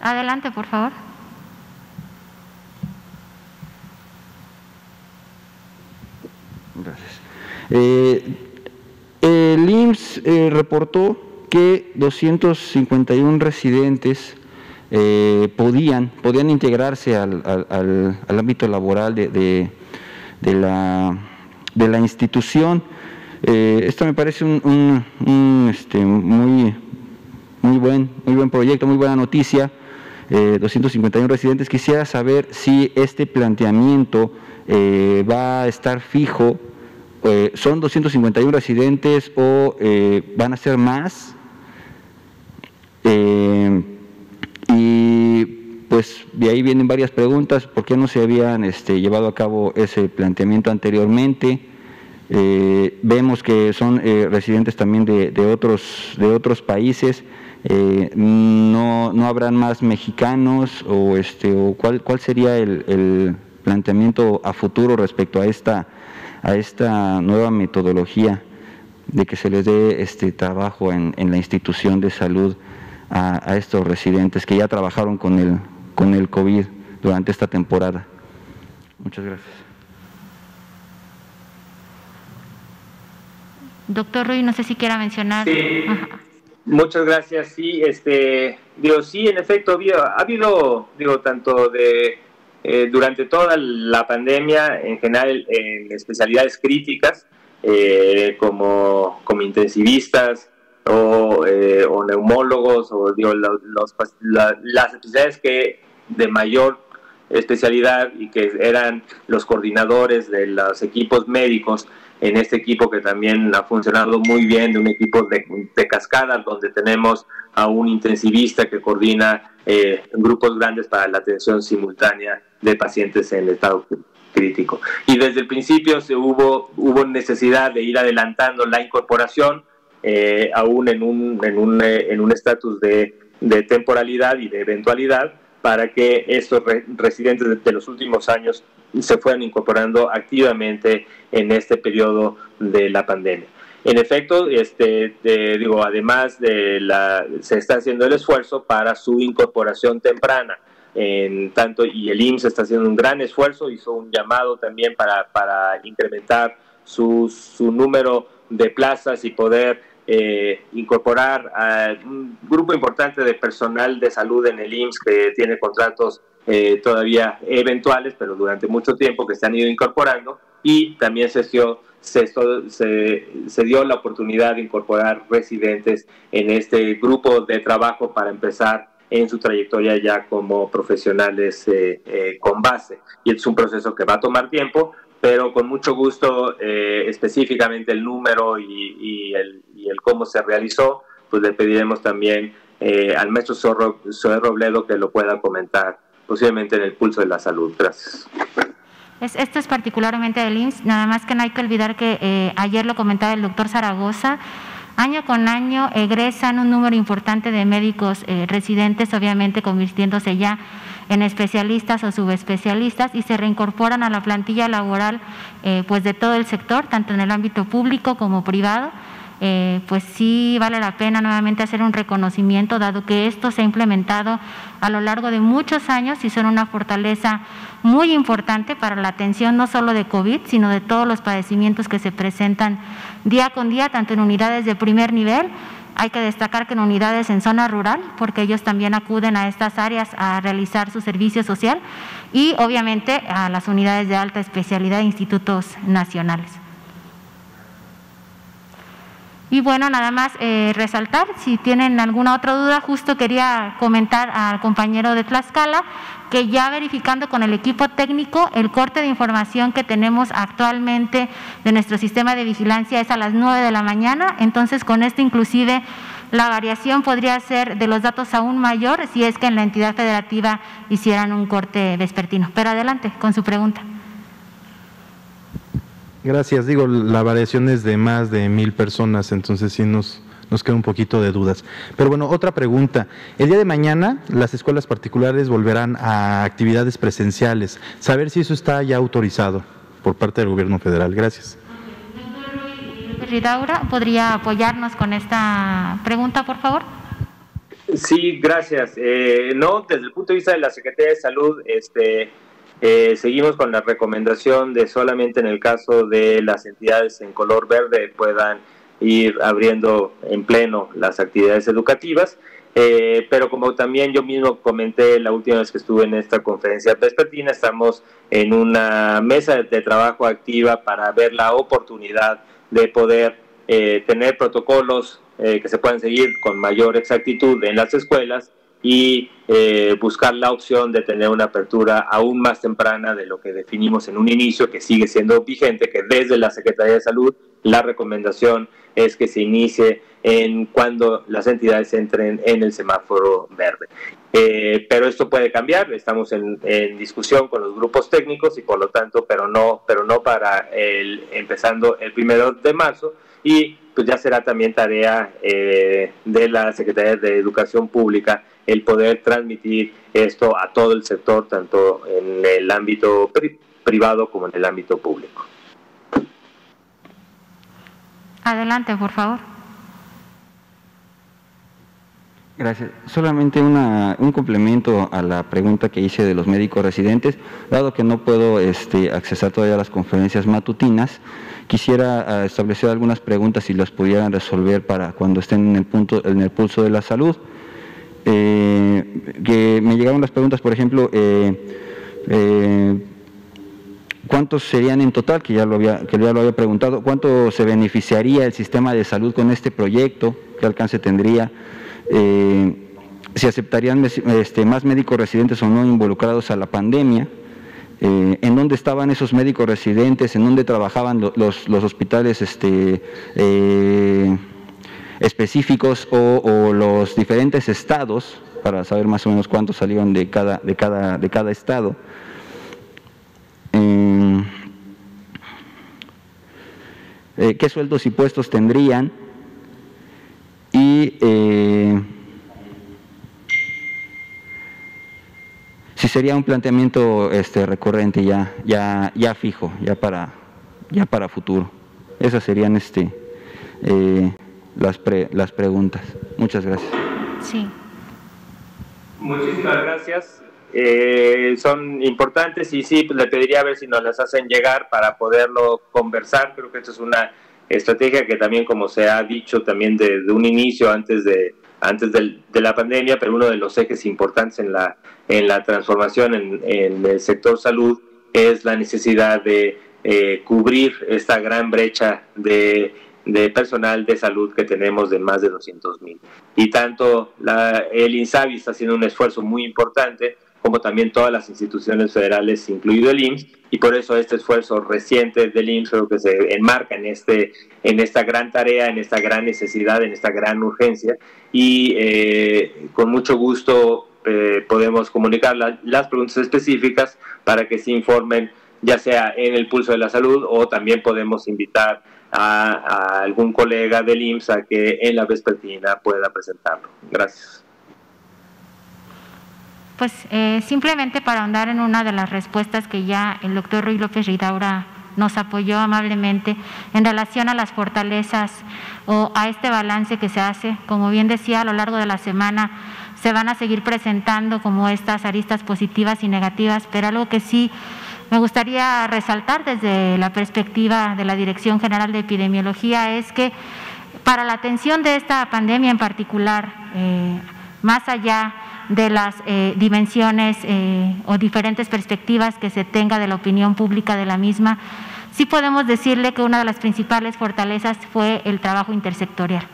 [0.00, 0.92] Adelante, por favor.
[6.74, 7.20] Gracias.
[7.70, 8.36] Eh,
[9.20, 14.36] el IMSS eh, reportó que 251 residentes
[14.90, 19.70] eh, podían, podían integrarse al, ámbito laboral de,
[20.42, 21.18] la,
[21.74, 22.82] de la institución.
[23.42, 26.74] esto me parece un, este, muy,
[27.62, 29.70] muy, buen, muy buen proyecto, muy buena noticia.
[30.30, 31.68] 251 residentes.
[31.68, 34.30] Quisiera saber si este planteamiento
[35.28, 36.56] va a estar fijo
[37.22, 41.34] eh, ¿son 251 residentes o eh, van a ser más?
[43.04, 43.82] Eh,
[44.76, 45.44] y
[45.88, 49.72] pues de ahí vienen varias preguntas, ¿por qué no se habían este, llevado a cabo
[49.76, 51.66] ese planteamiento anteriormente?
[53.02, 57.24] vemos que son residentes también de, otros, de otros países,
[58.14, 64.52] no, no habrán más mexicanos o, este, o cuál, cuál sería el, el planteamiento a
[64.52, 65.88] futuro respecto a esta
[66.42, 68.42] a esta nueva metodología
[69.08, 72.56] de que se les dé este trabajo en, la institución de salud
[73.10, 75.58] a, estos residentes que ya trabajaron con el,
[75.94, 76.64] con el COVID
[77.02, 78.06] durante esta temporada.
[78.98, 79.50] Muchas gracias.
[83.88, 85.48] Doctor Ruy, no sé si quiera mencionar.
[86.64, 87.48] Muchas gracias.
[87.48, 92.18] Sí, este, digo, sí, en efecto, ha habido, digo, tanto de
[92.62, 97.26] eh, durante toda la pandemia, en general en especialidades críticas,
[97.62, 100.49] eh, como, como intensivistas
[100.90, 106.78] o, eh, neumólogos, o digo, las especialidades que de mayor
[107.28, 111.86] especialidad y que eran los coordinadores de los equipos médicos
[112.20, 116.38] en este equipo que también ha funcionado muy bien, de un equipo de, de cascada,
[116.38, 122.76] donde tenemos a un intensivista que coordina eh, grupos grandes para la atención simultánea de
[122.76, 123.86] pacientes en estado
[124.32, 124.80] crítico.
[125.06, 129.64] Y desde el principio se hubo, hubo necesidad de ir adelantando la incorporación,
[130.02, 134.60] eh, aún en un en un, eh, en un estatus de de temporalidad y de
[134.60, 135.32] eventualidad
[135.62, 136.62] para que estos
[136.96, 138.64] residentes de, los últimos años
[138.98, 143.46] se fueran incorporando activamente en este periodo de la pandemia.
[143.84, 145.14] En efecto, este,
[145.58, 150.58] digo, además de la, se está haciendo el esfuerzo para su incorporación temprana.
[150.94, 155.28] En tanto, y el IMSS está haciendo un gran esfuerzo, hizo un llamado también para,
[155.30, 159.80] para incrementar su, su número de plazas y poder
[160.12, 165.56] eh, incorporar a un grupo importante de personal de salud en el IMSS que tiene
[165.56, 171.30] contratos eh, todavía eventuales, pero durante mucho tiempo que se han ido incorporando y también
[171.30, 178.12] se dio, se, se, dio la oportunidad de incorporar residentes en este grupo de trabajo
[178.12, 182.98] para empezar en su trayectoria ya como profesionales eh, con base.
[183.22, 187.92] Y es un proceso que va a tomar tiempo, pero con mucho gusto eh, específicamente
[187.92, 189.62] el número y, el,
[190.02, 194.00] cómo se realizó, pues le pediremos también eh, al maestro Zorro,
[194.40, 197.72] Robledo que lo pueda comentar, posiblemente en el pulso de la salud.
[197.78, 198.28] Gracias.
[199.20, 202.86] esto es particularmente del IMSS, nada más que no hay que olvidar que eh, ayer
[202.86, 204.38] lo comentaba el doctor Zaragoza,
[204.96, 210.58] año con año egresan un número importante de médicos residentes, obviamente convirtiéndose ya
[211.10, 215.20] en especialistas o subespecialistas y se reincorporan a la plantilla laboral
[215.64, 218.92] eh, pues de todo el sector, tanto en el ámbito público como privado.
[219.42, 223.64] Eh, pues sí vale la pena nuevamente hacer un reconocimiento, dado que esto se ha
[223.64, 224.38] implementado
[224.82, 227.40] a lo largo de muchos años y son una fortaleza
[227.82, 231.98] muy importante para la atención no solo de COVID, sino de todos los padecimientos que
[231.98, 232.78] se presentan
[233.24, 235.50] día con día, tanto en unidades de primer nivel
[235.96, 239.78] hay que destacar que en unidades en zona rural, porque ellos también acuden a estas
[239.78, 241.80] áreas a realizar su servicio social
[242.32, 246.69] y obviamente a las unidades de alta especialidad de institutos nacionales.
[249.50, 254.60] Y bueno, nada más eh, resaltar, si tienen alguna otra duda, justo quería comentar al
[254.60, 255.82] compañero de Tlaxcala
[256.30, 261.28] que ya verificando con el equipo técnico, el corte de información que tenemos actualmente
[261.64, 265.20] de nuestro sistema de vigilancia es a las 9 de la mañana, entonces con esto
[265.20, 265.82] inclusive
[266.30, 269.96] la variación podría ser de los datos aún mayor si es que en la entidad
[269.96, 272.52] federativa hicieran un corte vespertino.
[272.54, 273.82] Pero adelante con su pregunta.
[276.22, 276.66] Gracias.
[276.66, 280.82] Digo, la variación es de más de mil personas, entonces sí nos, nos queda un
[280.82, 281.64] poquito de dudas.
[281.96, 283.06] Pero bueno, otra pregunta.
[283.38, 287.80] El día de mañana las escuelas particulares volverán a actividades presenciales.
[288.00, 289.62] Saber si eso está ya autorizado
[290.02, 291.14] por parte del gobierno federal.
[291.14, 291.56] Gracias.
[293.28, 296.82] Ridaura, ¿podría apoyarnos con esta pregunta, por favor?
[297.94, 298.94] Sí, gracias.
[298.96, 302.30] Eh, no, desde el punto de vista de la Secretaría de Salud, este,
[302.80, 307.68] eh, seguimos con la recomendación de solamente en el caso de las entidades en color
[307.68, 308.58] verde puedan
[309.00, 312.38] ir abriendo en pleno las actividades educativas.
[312.76, 316.94] Eh, pero como también yo mismo comenté la última vez que estuve en esta conferencia
[316.94, 324.04] vespertina, estamos en una mesa de trabajo activa para ver la oportunidad de poder eh,
[324.06, 328.52] tener protocolos que se puedan seguir con mayor exactitud en las escuelas
[328.82, 333.52] y eh, buscar la opción de tener una apertura aún más temprana de lo que
[333.52, 337.82] definimos en un inicio, que sigue siendo vigente, que desde la Secretaría de Salud la
[337.82, 343.86] recomendación es que se inicie en cuando las entidades entren en el semáforo verde.
[344.32, 346.60] Eh, pero esto puede cambiar, estamos en,
[346.98, 351.24] discusión con los grupos técnicos y por lo tanto, pero no, pero no para el,
[351.32, 357.16] empezando el primero de marzo y pues ya será también tarea eh, de la Secretaría
[357.16, 363.30] de Educación Pública el poder transmitir esto a todo el sector, tanto en el ámbito
[363.82, 365.44] privado como en el ámbito público.
[368.44, 369.38] Adelante, por favor.
[372.56, 372.90] Gracias.
[373.06, 377.38] Solamente un complemento a la pregunta que hice de los médicos residentes.
[377.70, 381.20] Dado que no puedo este, accesar todavía a las conferencias matutinas,
[381.66, 386.22] quisiera ah, establecer algunas preguntas y las pudieran resolver para cuando estén en el, punto,
[386.24, 387.34] en el pulso de la salud.
[388.24, 389.04] Eh,
[389.44, 391.88] que me llegaron las preguntas, por ejemplo, eh,
[392.28, 392.98] eh,
[394.26, 395.42] ¿cuántos serían en total?
[395.42, 397.02] Que ya, lo había, que ya lo había preguntado.
[397.02, 400.34] ¿Cuánto se beneficiaría el sistema de salud con este proyecto?
[400.58, 401.50] ¿Qué alcance tendría?
[403.32, 407.28] si aceptarían este, más médicos residentes o no involucrados a la pandemia,
[408.00, 413.00] en dónde estaban esos médicos residentes, en dónde trabajaban los, los hospitales este,
[415.20, 420.74] específicos o, los diferentes estados, para saber más o menos cuántos salieron de cada, de
[420.74, 421.94] cada, de cada estado.
[423.72, 424.44] Eh,
[427.36, 429.12] eh, qué sueldos y puestos tendrían
[430.72, 432.00] y eh,
[436.10, 440.32] sería un planteamiento este, recurrente ya, ya, ya fijo, ya para,
[440.90, 441.70] ya para futuro.
[442.18, 443.14] Esas serían este,
[444.76, 445.00] las,
[445.32, 446.02] las preguntas.
[446.36, 446.90] Muchas gracias.
[447.40, 447.68] Sí.
[449.18, 450.42] Muchísimas gracias.
[450.72, 454.88] Eh, son importantes y sí, pues le pediría a ver si nos las hacen llegar
[454.90, 456.52] para poderlo conversar.
[456.54, 457.32] Creo que esto es una
[457.68, 462.60] estrategia que también, como se ha dicho también desde un inicio antes de antes de
[462.60, 464.96] la pandemia, pero uno de los ejes importantes en la,
[465.28, 467.98] en la transformación en, el sector salud
[468.32, 472.94] es la necesidad de eh, cubrir esta gran brecha de,
[473.54, 476.18] personal de salud que tenemos de más de 200 mil.
[476.56, 481.48] Y tanto la, el INSABI está haciendo un esfuerzo muy importante como también todas las
[481.48, 486.18] instituciones federales, incluido el IMSS, y por eso este esfuerzo reciente del IMSS creo que
[486.18, 487.52] se enmarca en, este,
[487.82, 491.16] en esta gran tarea, en esta gran necesidad, en esta gran urgencia,
[491.52, 498.50] y eh, con mucho gusto eh, podemos comunicar las preguntas específicas para que se informen,
[498.82, 503.52] ya sea en el pulso de la salud o también podemos invitar a, a algún
[503.52, 506.88] colega del IMSS a que en la vespertina pueda presentarlo.
[507.10, 507.64] Gracias
[510.00, 513.98] pues eh, simplemente para ahondar en una de las respuestas que ya el doctor Ruy
[513.98, 514.86] López Ridaura
[515.18, 516.56] nos apoyó amablemente
[516.94, 518.50] en relación a las fortalezas
[519.04, 520.78] o a este balance que se hace.
[520.86, 522.70] Como bien decía, a lo largo de la semana
[523.20, 527.70] se van a seguir presentando como estas aristas positivas y negativas, pero algo que sí
[528.30, 533.52] me gustaría resaltar desde la perspectiva de la Dirección General de Epidemiología es que
[534.22, 537.40] para la atención de esta pandemia en particular, eh,
[537.82, 538.54] más allá
[538.88, 544.14] de las eh, dimensiones eh, o diferentes perspectivas que se tenga de la opinión pública
[544.14, 544.78] de la misma,
[545.32, 549.66] sí podemos decirle que una de las principales fortalezas fue el trabajo intersectorial.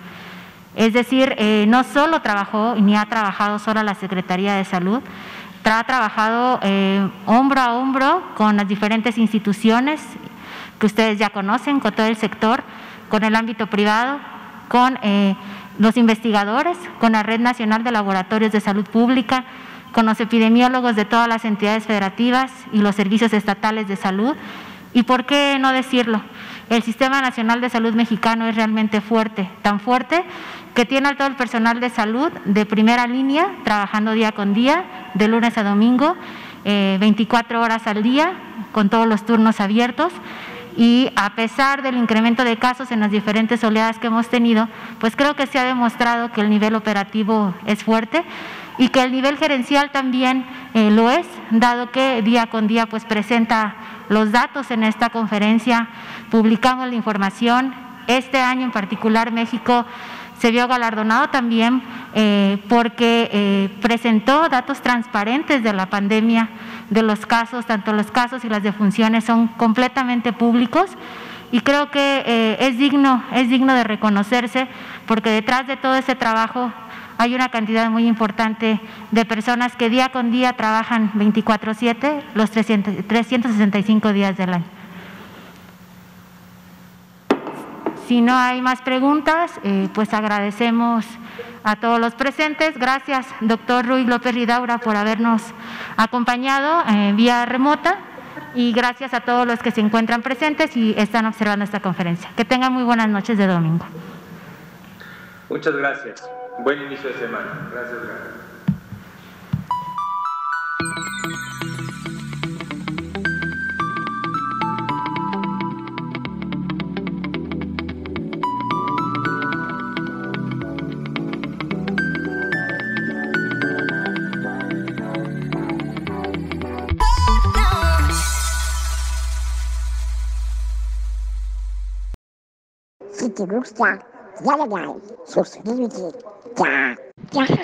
[0.74, 1.34] Es decir,
[1.68, 5.00] no solo trabajó ni ha trabajado solo la Secretaría de Salud,
[5.70, 6.60] ha trabajado
[7.26, 10.00] hombro a hombro con las diferentes instituciones
[10.78, 12.62] que ustedes ya conocen, con todo el sector,
[13.08, 14.18] con el ámbito privado,
[14.68, 14.98] con
[15.78, 19.44] los investigadores, con la Red Nacional de Laboratorios de Salud Pública,
[19.92, 24.36] con los epidemiólogos de todas las entidades federativas y los servicios estatales de salud.
[24.92, 26.22] ¿Y por qué no decirlo?
[26.68, 30.24] El Sistema Nacional de Salud mexicano es realmente fuerte, tan fuerte
[30.74, 34.84] que tiene a todo el personal de salud de primera línea, trabajando día con día,
[35.16, 36.16] de lunes a domingo,
[36.64, 38.32] 24 eh, horas al día,
[38.72, 40.12] con todos los turnos abiertos
[40.76, 45.16] y a pesar del incremento de casos en las diferentes oleadas que hemos tenido, pues
[45.16, 48.24] creo que se ha demostrado que el nivel operativo es fuerte
[48.78, 50.44] y que el nivel gerencial también
[50.74, 53.74] eh, lo es, dado que día con día pues presenta
[54.10, 55.88] los datos en esta conferencia,
[56.30, 57.74] publicamos la información.
[58.06, 59.84] Este año en particular México
[60.38, 61.82] se vio galardonado también
[62.14, 66.48] eh, porque eh, presentó datos transparentes de la pandemia,
[66.90, 70.90] de los casos, tanto los casos y las defunciones son completamente públicos
[71.52, 74.68] y creo que eh, es digno, es digno de reconocerse
[75.06, 76.72] porque detrás de todo ese trabajo
[77.18, 78.80] hay una cantidad muy importante
[79.10, 84.64] de personas que día con día trabajan 24/7 los 365 días del año.
[88.06, 91.04] Si no hay más preguntas, eh, pues agradecemos
[91.64, 92.78] a todos los presentes.
[92.78, 95.42] Gracias, doctor Ruiz López Ridaura, por habernos
[95.96, 97.98] acompañado eh, vía remota
[98.54, 102.30] y gracias a todos los que se encuentran presentes y están observando esta conferencia.
[102.36, 103.84] Que tengan muy buenas noches de domingo.
[105.48, 106.30] Muchas gracias.
[106.60, 107.68] Buen inicio de semana.
[107.72, 108.45] Gracias, gracias.
[133.36, 133.98] Te gusta,
[134.40, 136.10] dale like, suscríbete,
[137.32, 137.62] ya, ya.